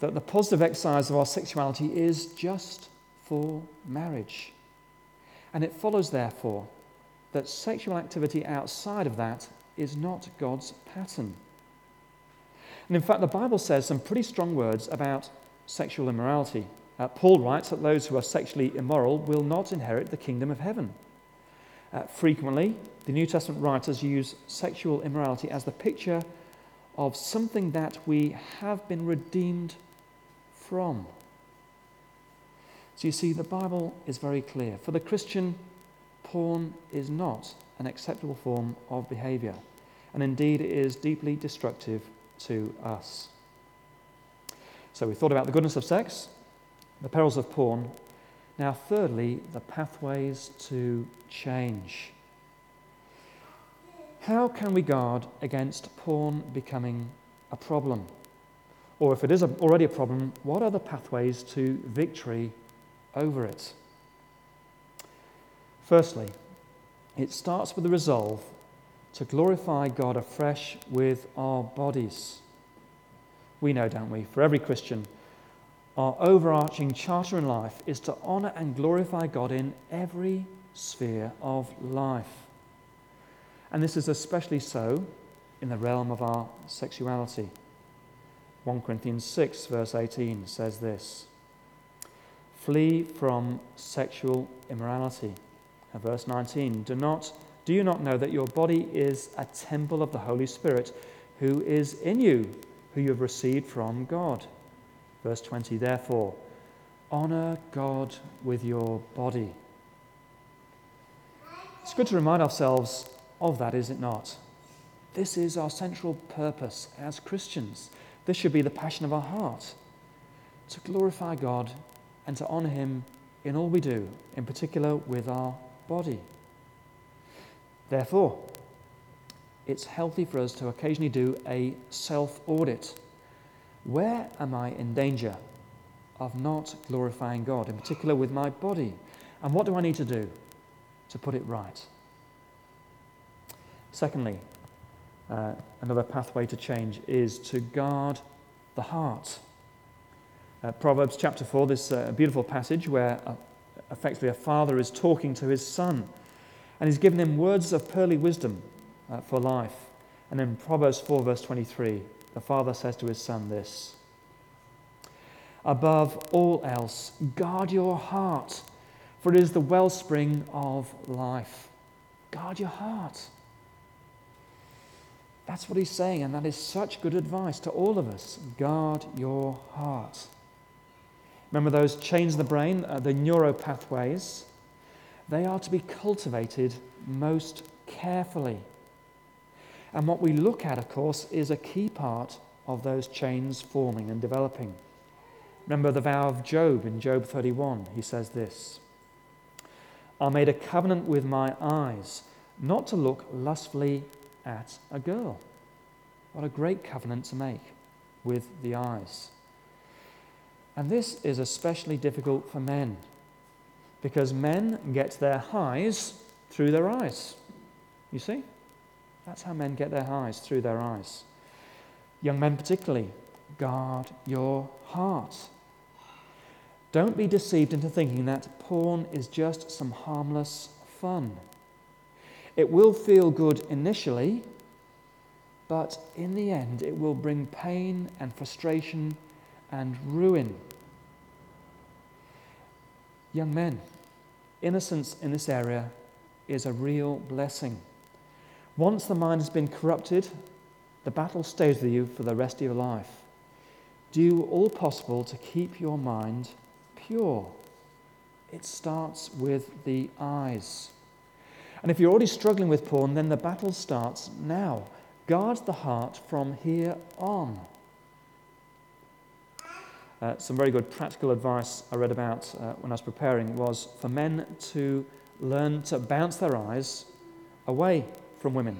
[0.00, 2.88] that the positive exercise of our sexuality is just
[3.24, 4.52] for marriage.
[5.52, 6.66] And it follows, therefore,
[7.32, 11.34] that sexual activity outside of that is not God's pattern.
[12.88, 15.28] And in fact, the Bible says some pretty strong words about
[15.66, 16.66] sexual immorality.
[16.98, 20.60] Uh, Paul writes that those who are sexually immoral will not inherit the kingdom of
[20.60, 20.92] heaven.
[21.92, 22.74] Uh, frequently,
[23.06, 26.22] the New Testament writers use sexual immorality as the picture
[26.96, 29.74] of something that we have been redeemed
[30.68, 31.06] from.
[32.96, 34.78] So you see, the Bible is very clear.
[34.82, 35.54] For the Christian,
[36.24, 39.54] porn is not an acceptable form of behavior,
[40.12, 42.02] and indeed it is deeply destructive
[42.40, 43.28] to us.
[44.92, 46.28] So we thought about the goodness of sex,
[47.00, 47.90] the perils of porn.
[48.58, 52.10] Now, thirdly, the pathways to change.
[54.22, 57.08] How can we guard against porn becoming
[57.52, 58.06] a problem?
[59.00, 62.52] Or if it is already a problem, what are the pathways to victory
[63.14, 63.72] over it?
[65.84, 66.28] Firstly,
[67.16, 68.42] it starts with the resolve
[69.14, 72.38] to glorify God afresh with our bodies.
[73.60, 74.24] We know, don't we?
[74.32, 75.06] For every Christian,
[75.96, 81.68] our overarching charter in life is to honour and glorify God in every sphere of
[81.82, 82.46] life.
[83.72, 85.04] And this is especially so
[85.60, 87.50] in the realm of our sexuality.
[88.68, 91.26] 1 Corinthians 6, verse 18 says this
[92.60, 95.32] Flee from sexual immorality.
[95.92, 97.32] And verse 19 Do, not,
[97.64, 100.94] do you not know that your body is a temple of the Holy Spirit
[101.40, 102.54] who is in you?
[102.98, 104.44] who you have received from God.
[105.22, 106.34] Verse 20, therefore,
[107.12, 109.50] honor God with your body.
[111.82, 113.08] It's good to remind ourselves
[113.40, 114.36] of that, is it not?
[115.14, 117.90] This is our central purpose as Christians.
[118.28, 119.74] This should be the passion of our heart
[120.68, 121.72] to glorify God
[122.26, 123.02] and to honor Him
[123.42, 125.54] in all we do, in particular with our
[125.88, 126.18] body.
[127.88, 128.38] Therefore,
[129.66, 133.00] it's healthy for us to occasionally do a self audit.
[133.84, 135.34] Where am I in danger
[136.20, 138.92] of not glorifying God, in particular with my body?
[139.42, 140.28] And what do I need to do
[141.08, 141.82] to put it right?
[143.92, 144.38] Secondly,
[145.30, 148.18] uh, another pathway to change is to guard
[148.74, 149.38] the heart.
[150.62, 153.34] Uh, Proverbs chapter 4, this uh, beautiful passage where uh,
[153.90, 156.08] effectively a father is talking to his son
[156.80, 158.62] and he's given him words of pearly wisdom
[159.10, 159.74] uh, for life.
[160.30, 162.02] And in Proverbs 4, verse 23,
[162.34, 163.94] the father says to his son this
[165.64, 168.62] Above all else, guard your heart,
[169.20, 171.68] for it is the wellspring of life.
[172.30, 173.20] Guard your heart.
[175.48, 178.38] That's what he's saying, and that is such good advice to all of us.
[178.58, 180.26] Guard your heart.
[181.50, 184.42] Remember those chains in the brain, uh, the neuropathways?
[185.30, 186.74] They are to be cultivated
[187.06, 188.58] most carefully.
[189.94, 194.10] And what we look at, of course, is a key part of those chains forming
[194.10, 194.74] and developing.
[195.66, 197.86] Remember the vow of Job in Job 31.
[197.94, 198.80] He says this
[200.20, 202.24] I made a covenant with my eyes
[202.60, 204.04] not to look lustfully
[204.48, 205.38] at a girl.
[206.32, 207.60] What a great covenant to make
[208.24, 209.28] with the eyes.
[210.76, 212.96] And this is especially difficult for men
[214.02, 216.14] because men get their highs
[216.50, 217.34] through their eyes.
[218.12, 218.42] You see?
[219.26, 221.24] That's how men get their highs, through their eyes.
[222.22, 223.08] Young men, particularly,
[223.58, 225.36] guard your heart.
[226.92, 231.36] Don't be deceived into thinking that porn is just some harmless fun.
[232.58, 234.42] It will feel good initially,
[235.68, 239.16] but in the end, it will bring pain and frustration
[239.70, 240.56] and ruin.
[243.32, 243.80] Young men,
[244.60, 245.88] innocence in this area
[246.48, 247.78] is a real blessing.
[248.76, 250.26] Once the mind has been corrupted,
[251.04, 253.22] the battle stays with you for the rest of your life.
[254.10, 256.48] Do all possible to keep your mind
[256.96, 257.46] pure.
[258.50, 260.90] It starts with the eyes.
[261.82, 264.88] And if you're already struggling with porn, then the battle starts now.
[265.26, 267.60] Guard the heart from here on.
[270.20, 273.88] Uh, some very good practical advice I read about uh, when I was preparing was
[274.00, 275.06] for men to
[275.40, 277.04] learn to bounce their eyes
[277.68, 278.04] away
[278.40, 278.78] from women.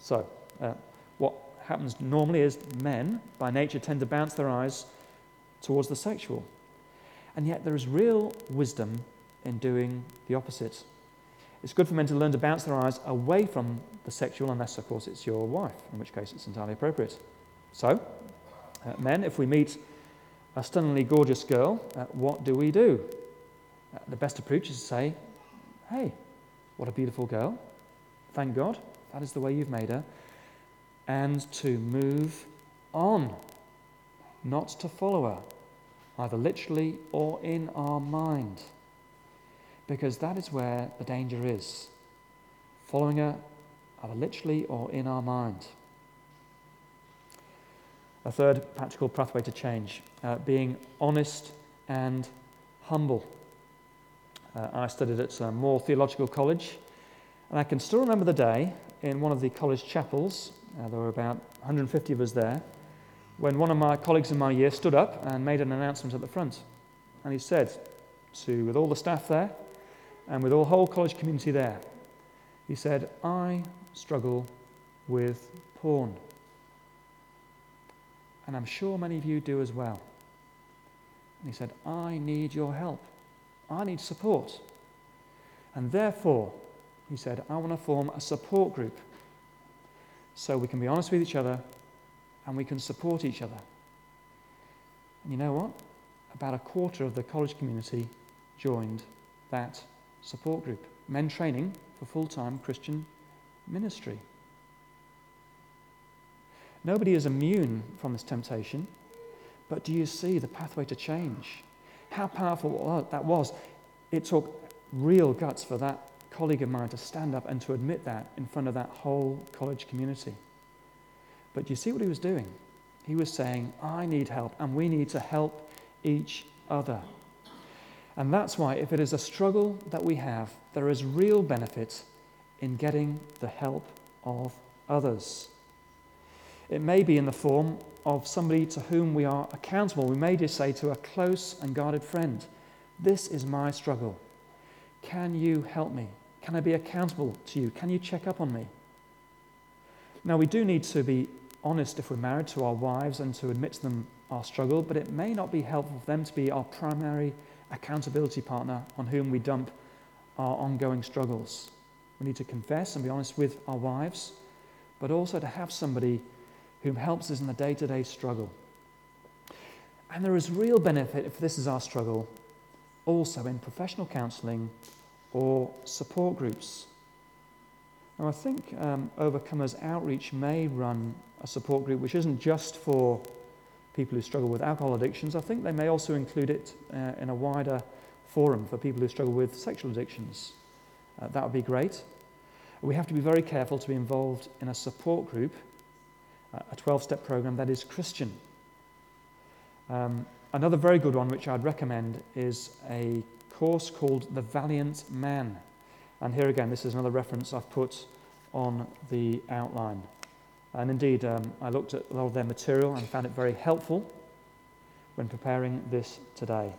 [0.00, 0.26] So,
[0.60, 0.72] uh,
[1.18, 4.86] what happens normally is men, by nature, tend to bounce their eyes
[5.60, 6.42] towards the sexual.
[7.36, 9.04] And yet, there is real wisdom
[9.44, 10.82] in doing the opposite.
[11.62, 14.78] It's good for men to learn to bounce their eyes away from the sexual, unless,
[14.78, 17.18] of course, it's your wife, in which case it's entirely appropriate.
[17.72, 18.00] So,
[18.86, 19.76] uh, men, if we meet
[20.56, 23.00] a stunningly gorgeous girl, uh, what do we do?
[23.94, 25.14] Uh, the best approach is to say,
[25.90, 26.12] Hey,
[26.76, 27.58] what a beautiful girl.
[28.32, 28.78] Thank God,
[29.12, 30.04] that is the way you've made her.
[31.08, 32.44] And to move
[32.94, 33.34] on,
[34.44, 35.38] not to follow her,
[36.24, 38.62] either literally or in our mind.
[39.90, 41.88] Because that is where the danger is.
[42.86, 43.34] Following her,
[44.04, 45.66] either literally or in our mind.
[48.24, 51.50] A third practical pathway to change uh, being honest
[51.88, 52.28] and
[52.84, 53.26] humble.
[54.54, 56.78] Uh, I studied at uh, Moore Theological College,
[57.50, 58.72] and I can still remember the day
[59.02, 62.62] in one of the college chapels, uh, there were about 150 of us there,
[63.38, 66.20] when one of my colleagues in my year stood up and made an announcement at
[66.20, 66.60] the front.
[67.24, 67.72] And he said
[68.44, 69.50] to, with all the staff there
[70.30, 71.80] and with the whole college community there,
[72.68, 73.64] he said, I
[73.94, 74.46] struggle
[75.08, 76.14] with porn.
[78.46, 80.00] And I'm sure many of you do as well.
[81.42, 83.02] And he said, I need your help.
[83.68, 84.60] I need support.
[85.74, 86.52] And therefore,
[87.08, 88.96] he said, I want to form a support group
[90.36, 91.58] so we can be honest with each other
[92.46, 93.58] and we can support each other.
[95.24, 95.70] And you know what?
[96.34, 98.08] About a quarter of the college community
[98.58, 99.02] joined
[99.50, 99.82] that
[100.22, 100.84] support group.
[101.08, 103.04] Men training for full time Christian
[103.66, 104.18] ministry.
[106.84, 108.86] Nobody is immune from this temptation,
[109.68, 111.62] but do you see the pathway to change?
[112.10, 113.52] How powerful that was.
[114.10, 118.04] It took real guts for that colleague of mine to stand up and to admit
[118.04, 120.34] that in front of that whole college community.
[121.54, 122.46] But do you see what he was doing?
[123.06, 125.70] He was saying, I need help, and we need to help
[126.02, 127.00] each other.
[128.16, 132.02] And that's why, if it is a struggle that we have, there is real benefit
[132.60, 133.86] in getting the help
[134.24, 134.52] of
[134.88, 135.48] others.
[136.68, 140.06] It may be in the form of somebody to whom we are accountable.
[140.06, 142.44] We may just say to a close and guarded friend,
[142.98, 144.18] This is my struggle.
[145.02, 146.08] Can you help me?
[146.42, 147.70] Can I be accountable to you?
[147.70, 148.66] Can you check up on me?
[150.24, 151.28] Now, we do need to be
[151.64, 154.96] honest if we're married to our wives and to admit to them our struggle, but
[154.96, 157.32] it may not be helpful for them to be our primary
[157.70, 159.70] accountability partner on whom we dump
[160.38, 161.70] our ongoing struggles.
[162.18, 164.32] We need to confess and be honest with our wives,
[164.98, 166.20] but also to have somebody
[166.82, 168.50] who helps us in the day to day struggle.
[170.12, 172.28] And there is real benefit if this is our struggle
[173.06, 174.70] also in professional counselling
[175.32, 176.86] or support groups.
[178.18, 183.20] Now, I think um, Overcomers Outreach may run a support group which isn't just for
[183.94, 185.36] people who struggle with alcohol addictions.
[185.36, 187.82] I think they may also include it uh, in a wider
[188.28, 190.52] forum for people who struggle with sexual addictions.
[191.20, 192.02] Uh, that would be great.
[192.82, 195.52] We have to be very careful to be involved in a support group
[196.52, 198.32] a 12 step program that is Christian.
[199.88, 205.58] Um, another very good one, which I'd recommend, is a course called The Valiant Man.
[206.20, 208.04] And here again, this is another reference I've put
[208.52, 210.02] on the outline.
[210.74, 213.54] And indeed, um, I looked at a lot of their material and found it very
[213.54, 214.10] helpful.
[215.16, 216.72] when preparing this today.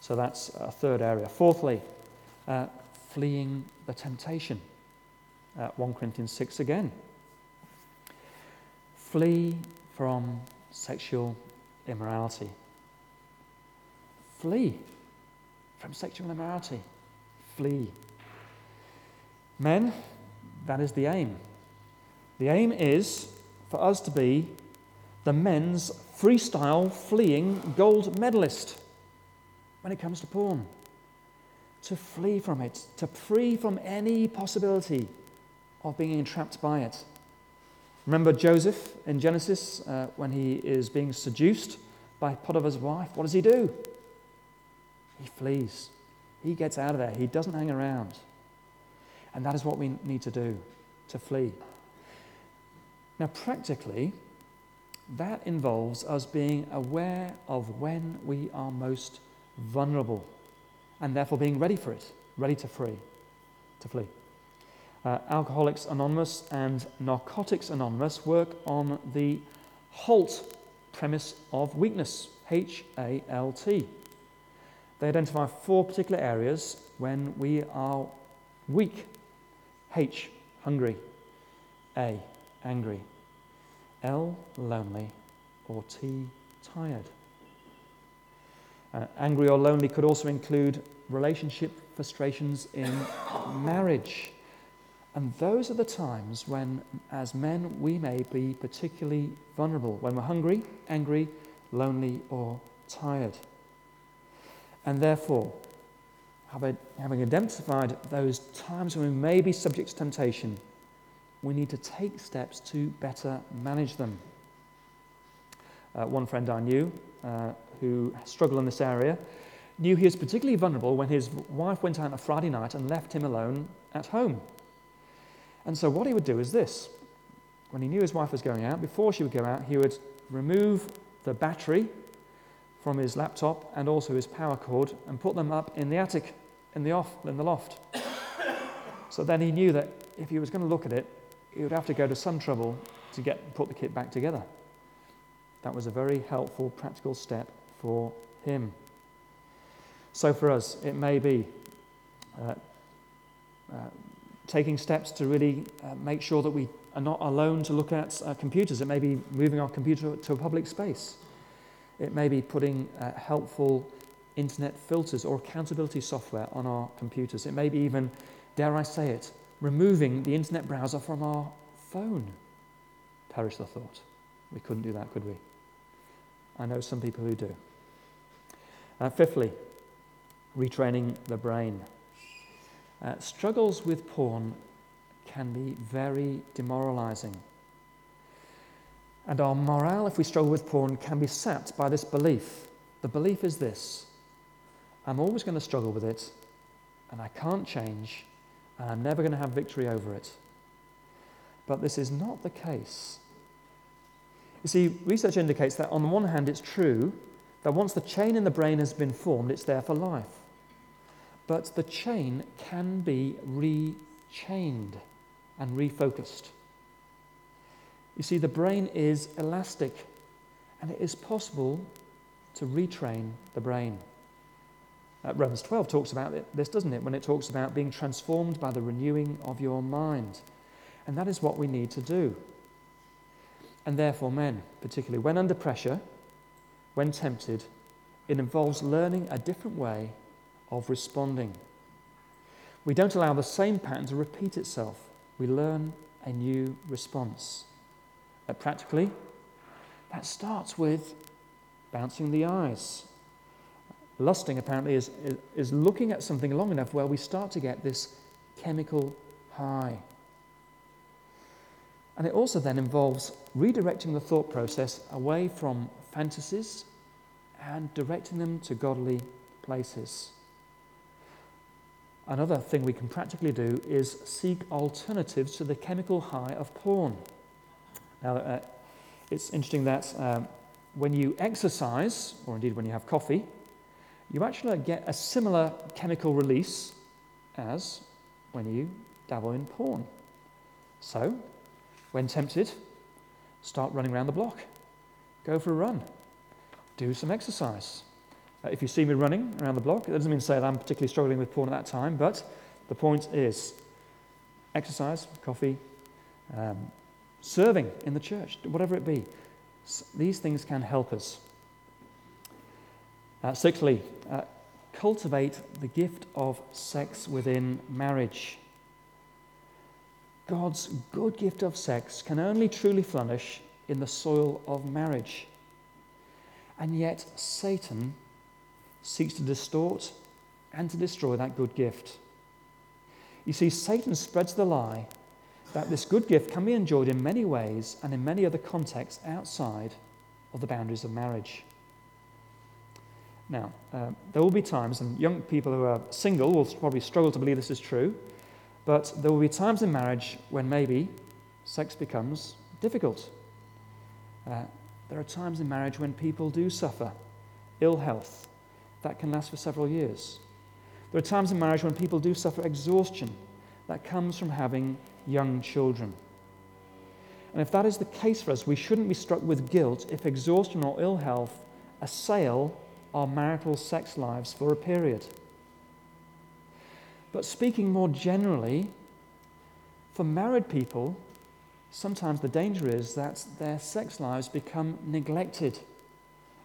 [0.00, 1.26] So that's a third area.
[1.26, 1.80] Fourthly,
[2.46, 2.66] uh,
[3.10, 4.60] fleeing the temptation.
[5.58, 6.92] Uh, 1 Corinthians 6 again.
[8.94, 9.56] Flee
[9.96, 10.38] from
[10.70, 11.34] sexual
[11.86, 12.50] immorality.
[14.38, 14.74] Flee
[15.78, 16.80] from sexual immorality.
[17.56, 17.90] Flee.
[19.58, 19.94] Men,
[20.66, 21.36] that is the aim.
[22.38, 23.28] The aim is
[23.70, 24.48] for us to be
[25.24, 28.78] the men's freestyle fleeing gold medalist
[29.82, 30.66] when it comes to porn.
[31.84, 35.08] To flee from it, to free from any possibility
[35.84, 37.04] of being entrapped by it.
[38.06, 41.78] Remember Joseph in Genesis uh, when he is being seduced
[42.20, 43.10] by Potiphar's wife?
[43.14, 43.72] What does he do?
[45.20, 45.90] He flees.
[46.42, 47.10] He gets out of there.
[47.10, 48.14] He doesn't hang around.
[49.34, 50.58] And that is what we need to do
[51.08, 51.52] to flee.
[53.18, 54.12] Now, practically,
[55.16, 59.20] that involves us being aware of when we are most
[59.56, 60.24] vulnerable
[61.00, 62.96] and therefore being ready for it, ready to free,
[63.80, 64.06] to flee.
[65.04, 69.38] Uh, Alcoholics Anonymous and Narcotics Anonymous work on the
[69.92, 70.54] HALT
[70.92, 73.86] premise of weakness, H A L T.
[75.00, 78.06] They identify four particular areas when we are
[78.68, 79.06] weak
[79.94, 80.30] H,
[80.62, 80.96] hungry,
[81.96, 82.20] A,
[82.64, 83.00] angry,
[84.02, 85.10] L, lonely,
[85.68, 86.26] or T,
[86.74, 87.04] tired.
[88.94, 92.90] Uh, angry or lonely could also include relationship frustrations in
[93.64, 94.32] marriage.
[95.14, 96.80] And those are the times when,
[97.10, 101.28] as men, we may be particularly vulnerable when we're hungry, angry,
[101.72, 103.36] lonely, or tired.
[104.86, 105.52] And therefore,
[106.50, 110.56] having identified those times when we may be subject to temptation,
[111.42, 114.18] we need to take steps to better manage them.
[115.94, 116.92] Uh, one friend I knew
[117.24, 119.18] uh, who struggled in this area
[119.78, 122.90] knew he was particularly vulnerable when his wife went out on a Friday night and
[122.90, 124.40] left him alone at home.
[125.64, 126.88] And so, what he would do is this
[127.70, 129.96] when he knew his wife was going out, before she would go out, he would
[130.30, 130.86] remove
[131.24, 131.86] the battery
[132.82, 136.34] from his laptop and also his power cord and put them up in the attic,
[136.74, 137.78] in the, off, in the loft.
[139.10, 141.06] so then he knew that if he was going to look at it,
[141.58, 142.78] he would have to go to some trouble
[143.14, 144.40] to get put the kit back together.
[145.62, 147.48] That was a very helpful, practical step
[147.82, 148.12] for
[148.44, 148.72] him.
[150.12, 151.46] So for us, it may be
[152.40, 152.54] uh,
[153.72, 153.76] uh,
[154.46, 158.22] taking steps to really uh, make sure that we are not alone to look at
[158.24, 158.80] uh, computers.
[158.80, 161.16] It may be moving our computer to a public space.
[161.98, 163.84] It may be putting uh, helpful
[164.36, 167.46] internet filters or accountability software on our computers.
[167.46, 168.12] It may be even,
[168.54, 171.50] dare I say it, removing the internet browser from our
[171.90, 172.26] phone.
[173.30, 174.00] Perish the thought.
[174.52, 175.34] We couldn't do that, could we?
[176.58, 177.54] I know some people who do.
[179.00, 179.52] Uh, fifthly,
[180.56, 181.80] retraining the brain.
[183.02, 184.54] Uh, struggles with porn
[185.26, 187.36] can be very demoralizing.
[189.26, 192.66] And our morale, if we struggle with porn, can be sapped by this belief.
[193.02, 194.06] The belief is this
[195.06, 196.30] I'm always going to struggle with it,
[197.10, 198.24] and I can't change,
[198.78, 200.30] and I'm never going to have victory over it.
[201.66, 203.18] But this is not the case.
[204.62, 207.12] You see, research indicates that on the one hand, it's true
[207.62, 210.24] that once the chain in the brain has been formed, it's there for life.
[211.46, 214.94] But the chain can be rechained
[215.58, 216.48] and refocused.
[218.16, 220.06] You see, the brain is elastic,
[220.82, 221.80] and it is possible
[222.56, 223.98] to retrain the brain.
[225.24, 227.02] Uh, Romans 12 talks about this, doesn't it?
[227.02, 230.40] When it talks about being transformed by the renewing of your mind.
[231.06, 232.36] And that is what we need to do.
[233.84, 236.00] And therefore, men, particularly when under pressure,
[236.94, 237.64] when tempted,
[238.28, 240.10] it involves learning a different way
[240.70, 241.54] of responding.
[242.84, 244.98] We don't allow the same pattern to repeat itself,
[245.38, 245.92] we learn
[246.24, 247.64] a new response.
[248.48, 249.10] Uh, practically,
[250.12, 251.14] that starts with
[251.92, 253.04] bouncing the eyes.
[254.18, 255.10] Lusting, apparently, is,
[255.54, 258.14] is, looking at something long enough where we start to get this
[258.60, 259.14] chemical
[259.52, 259.96] high.
[262.16, 266.84] And it also then involves redirecting the thought process away from fantasies
[267.62, 269.20] and directing them to godly
[269.62, 270.30] places.
[272.26, 277.16] Another thing we can practically do is seek alternatives to the chemical high of porn.
[278.22, 278.60] Now, uh,
[279.30, 280.48] it's interesting that um,
[280.94, 283.44] when you exercise, or indeed when you have coffee,
[284.30, 286.92] you actually get a similar chemical release
[287.56, 288.00] as
[288.52, 288.90] when you
[289.26, 290.06] dabble in porn.
[291.00, 291.36] So,
[292.12, 292.70] when tempted,
[293.62, 294.58] start running around the block.
[295.44, 296.02] Go for a run.
[296.96, 298.02] do some exercise.
[298.64, 300.64] Uh, if you see me running around the block, it doesn't mean to say that
[300.64, 302.42] I'm particularly struggling with porn at that time, but
[302.88, 303.74] the point is
[304.74, 305.76] exercise, coffee,
[306.56, 306.90] um,
[307.40, 309.24] serving in the church, whatever it be.
[310.16, 311.38] These things can help us.
[313.42, 314.42] Uh, sixthly, uh,
[314.92, 318.58] cultivate the gift of sex within marriage.
[320.48, 325.46] God's good gift of sex can only truly flourish in the soil of marriage.
[326.80, 328.14] And yet, Satan
[329.02, 330.12] seeks to distort
[330.72, 332.18] and to destroy that good gift.
[333.44, 335.06] You see, Satan spreads the lie
[335.72, 339.20] that this good gift can be enjoyed in many ways and in many other contexts
[339.26, 339.94] outside
[340.52, 341.62] of the boundaries of marriage.
[343.50, 347.32] Now, uh, there will be times, and young people who are single will probably struggle
[347.32, 348.14] to believe this is true,
[348.84, 351.08] but there will be times in marriage when maybe
[351.64, 353.30] sex becomes difficult.
[354.46, 354.62] Uh,
[355.08, 357.10] there are times in marriage when people do suffer
[357.80, 358.48] ill health
[359.02, 360.38] that can last for several years.
[361.12, 363.30] There are times in marriage when people do suffer exhaustion
[363.86, 364.96] that comes from having
[365.26, 366.12] young children.
[367.52, 370.26] And if that is the case for us, we shouldn't be struck with guilt if
[370.26, 371.56] exhaustion or ill health
[372.02, 372.78] assail
[373.14, 375.24] our marital sex lives for a period.
[377.32, 378.88] But speaking more generally,
[380.14, 381.16] for married people,
[381.90, 385.78] sometimes the danger is that their sex lives become neglected.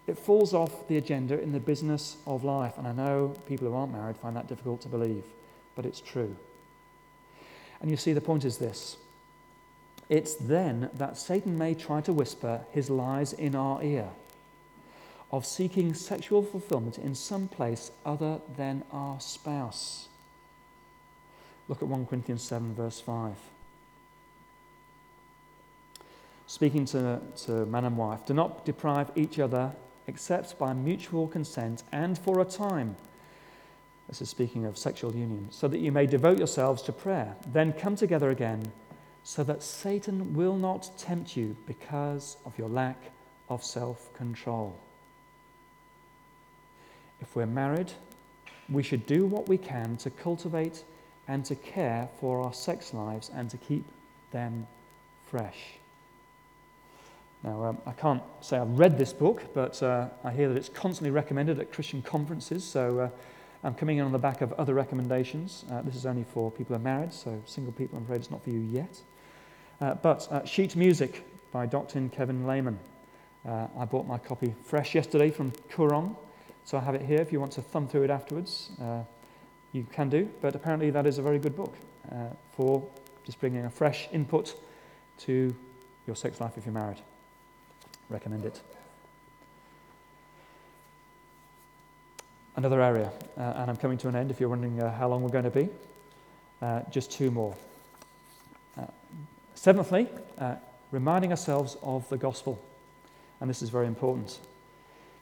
[0.06, 2.76] It falls off the agenda in the business of life.
[2.76, 5.24] And I know people who aren't married find that difficult to believe,
[5.76, 6.36] but it's true.
[7.80, 8.96] And you see, the point is this
[10.08, 14.08] it's then that Satan may try to whisper his lies in our ear
[15.30, 20.08] of seeking sexual fulfillment in some place other than our spouse.
[21.68, 23.34] Look at 1 Corinthians 7, verse 5.
[26.46, 29.72] Speaking to, to man and wife, do not deprive each other
[30.06, 32.96] except by mutual consent and for a time.
[34.08, 37.34] This is speaking of sexual union, so that you may devote yourselves to prayer.
[37.46, 38.70] Then come together again,
[39.22, 43.02] so that Satan will not tempt you because of your lack
[43.48, 44.78] of self control.
[47.24, 47.90] If we're married,
[48.68, 50.84] we should do what we can to cultivate
[51.26, 53.86] and to care for our sex lives and to keep
[54.30, 54.66] them
[55.30, 55.56] fresh.
[57.42, 60.68] Now, um, I can't say I've read this book, but uh, I hear that it's
[60.68, 63.08] constantly recommended at Christian conferences, so uh,
[63.66, 65.64] I'm coming in on the back of other recommendations.
[65.72, 68.30] Uh, this is only for people who are married, so single people, I'm afraid it's
[68.30, 69.00] not for you yet.
[69.80, 72.06] Uh, but uh, Sheet Music by Dr.
[72.10, 72.78] Kevin Leman.
[73.48, 76.16] Uh, I bought my copy fresh yesterday from Koorong.
[76.64, 78.70] So I have it here if you want to thumb through it afterwards.
[78.80, 79.02] Uh,
[79.72, 81.74] you can do, but apparently that is a very good book
[82.10, 82.86] uh, for
[83.24, 84.54] just bringing a fresh input
[85.18, 85.54] to
[86.06, 86.98] your sex life if you're married.
[88.08, 88.60] Recommend it.
[92.56, 95.22] Another area, uh, and I'm coming to an end if you're wondering uh, how long
[95.22, 95.68] we're going to be.
[96.62, 97.54] Uh, just two more.
[98.78, 98.86] Uh,
[99.54, 100.08] seventhly,
[100.92, 102.62] reminding ourselves of the gospel.
[103.40, 104.38] And this is very important.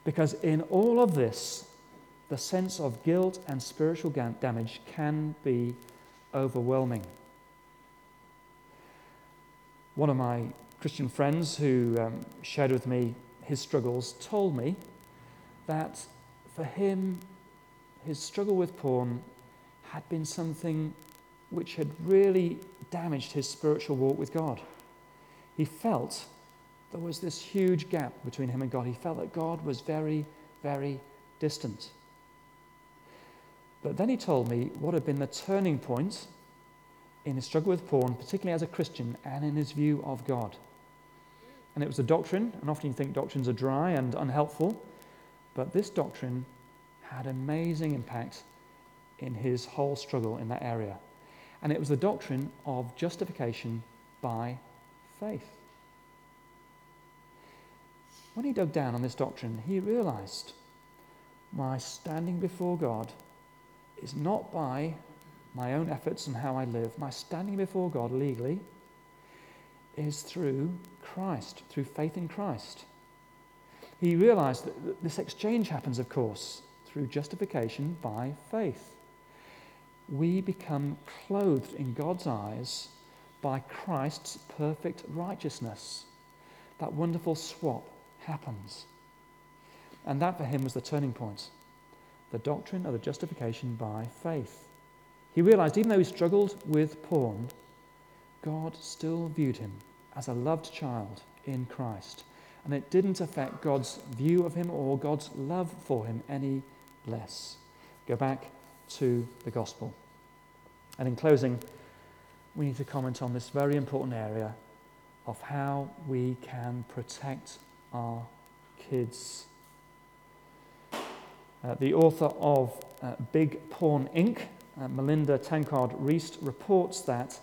[0.03, 1.67] Because in all of this,
[2.29, 5.75] the sense of guilt and spiritual damage can be
[6.33, 7.03] overwhelming.
[9.95, 10.47] One of my
[10.81, 14.75] Christian friends who um, shared with me his struggles told me
[15.67, 15.99] that
[16.55, 17.19] for him,
[18.05, 19.21] his struggle with porn
[19.91, 20.93] had been something
[21.51, 24.59] which had really damaged his spiritual walk with God.
[25.55, 26.25] He felt
[26.93, 28.85] there was this huge gap between him and God.
[28.85, 30.25] He felt that God was very,
[30.61, 30.99] very
[31.39, 31.89] distant.
[33.81, 36.27] But then he told me what had been the turning point
[37.25, 40.55] in his struggle with porn, particularly as a Christian, and in his view of God.
[41.73, 44.79] And it was a doctrine, and often you think doctrines are dry and unhelpful,
[45.55, 46.45] but this doctrine
[47.01, 48.43] had amazing impact
[49.19, 50.95] in his whole struggle in that area.
[51.63, 53.81] And it was the doctrine of justification
[54.21, 54.59] by
[55.19, 55.47] faith.
[58.33, 60.53] When he dug down on this doctrine, he realized
[61.51, 63.11] my standing before God
[64.01, 64.95] is not by
[65.53, 66.97] my own efforts and how I live.
[66.97, 68.59] My standing before God legally
[69.95, 70.71] is through
[71.03, 72.85] Christ, through faith in Christ.
[74.01, 78.95] He realized that this exchange happens, of course, through justification by faith.
[80.09, 82.87] We become clothed in God's eyes
[83.41, 86.05] by Christ's perfect righteousness.
[86.79, 87.87] That wonderful swap
[88.25, 88.85] happens.
[90.05, 91.49] And that for him was the turning point
[92.31, 94.67] the doctrine of the justification by faith.
[95.35, 97.47] He realized even though he struggled with porn,
[98.43, 99.71] God still viewed him
[100.15, 102.23] as a loved child in Christ.
[102.65, 106.61] and it didn't affect God's view of him or God's love for him any
[107.05, 107.57] less.
[108.07, 108.45] Go back
[108.91, 109.93] to the gospel.
[110.97, 111.59] And in closing,
[112.55, 114.53] we need to comment on this very important area
[115.25, 117.57] of how we can protect
[117.93, 118.25] our
[118.89, 119.45] kids.
[121.63, 124.39] Uh, the author of uh, Big Porn Inc.,
[124.81, 127.39] uh, Melinda Tankard Reist, reports that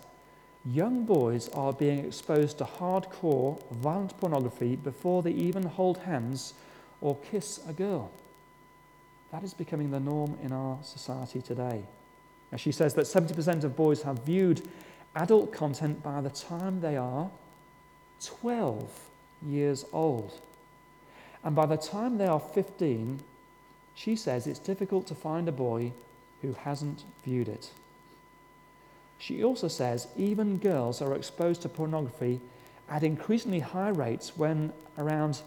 [0.65, 6.55] young boys are being exposed to hardcore violent pornography before they even hold hands
[7.01, 8.11] or kiss a girl.
[9.33, 11.85] That is becoming the norm in our society today.
[12.57, 14.69] She says that 70% of boys have viewed
[15.15, 17.31] adult content by the time they are
[18.25, 19.10] 12
[19.47, 20.33] years old.
[21.43, 23.21] And by the time they are 15,
[23.95, 25.93] she says it's difficult to find a boy
[26.43, 27.71] who hasn't viewed it.
[29.19, 32.41] She also says even girls are exposed to pornography
[32.89, 35.43] at increasingly high rates when around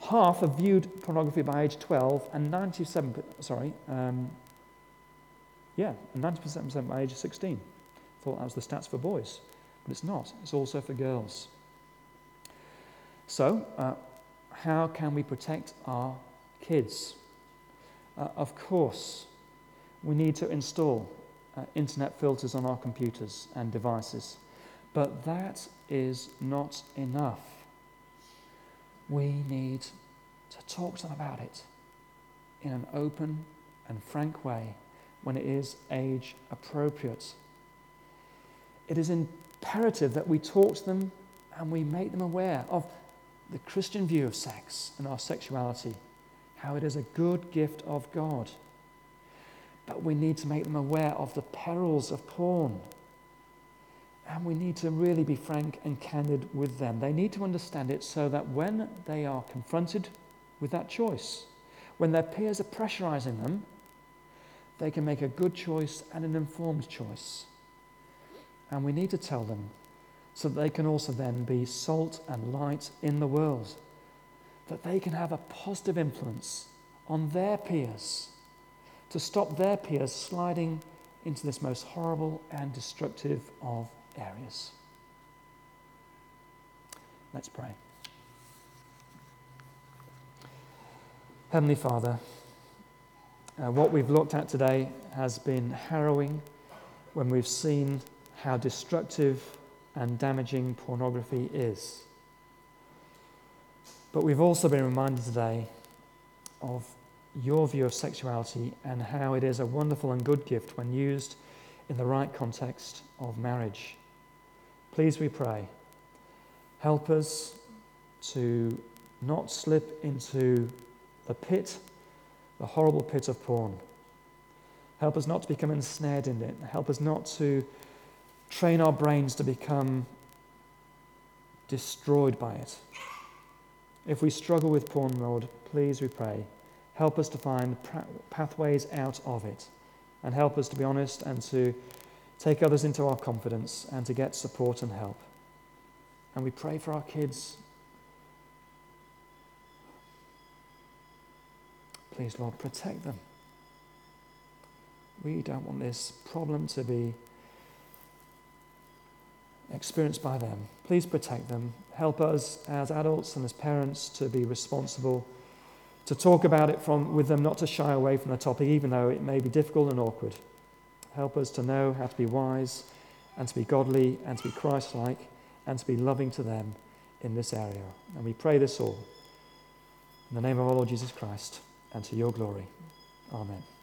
[0.00, 4.30] half have viewed pornography by age 12 and 97, sorry, um,
[5.76, 7.60] yeah, 97% by age 16.
[8.22, 9.40] Thought that was the stats for boys,
[9.84, 10.32] but it's not.
[10.42, 11.48] It's also for girls.
[13.30, 13.94] So, uh,
[14.50, 16.16] how can we protect our
[16.60, 17.14] kids?
[18.18, 19.26] Uh, of course,
[20.02, 21.08] we need to install
[21.56, 24.36] uh, internet filters on our computers and devices,
[24.94, 27.38] but that is not enough.
[29.08, 31.62] We need to talk to them about it
[32.62, 33.44] in an open
[33.88, 34.74] and frank way
[35.22, 37.32] when it is age appropriate.
[38.88, 41.12] It is imperative that we talk to them
[41.56, 42.84] and we make them aware of
[43.52, 45.94] the Christian view of sex and our sexuality,
[46.58, 48.50] how it is a good gift of God.
[49.86, 52.80] But we need to make them aware of the perils of porn.
[54.28, 57.00] And we need to really be frank and candid with them.
[57.00, 60.08] They need to understand it so that when they are confronted
[60.60, 61.46] with that choice,
[61.98, 63.64] when their peers are pressurizing them,
[64.78, 67.46] they can make a good choice and an informed choice.
[68.70, 69.70] And we need to tell them
[70.40, 73.74] so that they can also then be salt and light in the world,
[74.68, 76.64] that they can have a positive influence
[77.08, 78.30] on their peers
[79.10, 80.80] to stop their peers sliding
[81.26, 83.86] into this most horrible and destructive of
[84.16, 84.70] areas.
[87.34, 87.72] Let's pray.
[91.50, 92.18] Heavenly Father,
[93.62, 96.40] uh, what we've looked at today has been harrowing
[97.12, 98.00] when we've seen
[98.36, 99.58] how destructive
[100.00, 102.04] and damaging pornography is.
[104.12, 105.66] But we've also been reminded today
[106.62, 106.88] of
[107.44, 111.36] your view of sexuality and how it is a wonderful and good gift when used
[111.90, 113.94] in the right context of marriage.
[114.92, 115.68] Please, we pray,
[116.78, 117.54] help us
[118.22, 118.76] to
[119.20, 120.66] not slip into
[121.26, 121.76] the pit,
[122.58, 123.76] the horrible pit of porn.
[124.98, 126.56] Help us not to become ensnared in it.
[126.70, 127.62] Help us not to
[128.50, 130.06] train our brains to become
[131.68, 132.76] destroyed by it.
[134.06, 136.44] If we struggle with porn, Lord, please, we pray,
[136.94, 137.76] help us to find
[138.28, 139.66] pathways out of it
[140.22, 141.74] and help us to be honest and to
[142.38, 145.18] take others into our confidence and to get support and help.
[146.34, 147.56] And we pray for our kids.
[152.16, 153.18] Please, Lord, protect them.
[155.22, 157.14] We don't want this problem to be
[159.72, 160.68] experienced by them.
[160.84, 161.72] Please protect them.
[161.94, 165.26] Help us as adults and as parents to be responsible,
[166.06, 168.90] to talk about it from, with them, not to shy away from the topic, even
[168.90, 170.34] though it may be difficult and awkward.
[171.14, 172.84] Help us to know how to be wise
[173.36, 175.18] and to be godly and to be Christ like
[175.66, 176.74] and to be loving to them
[177.22, 177.84] in this area.
[178.16, 178.98] And we pray this all
[180.30, 181.60] in the name of our Lord Jesus Christ
[181.92, 182.66] and to your glory.
[183.32, 183.79] Amen.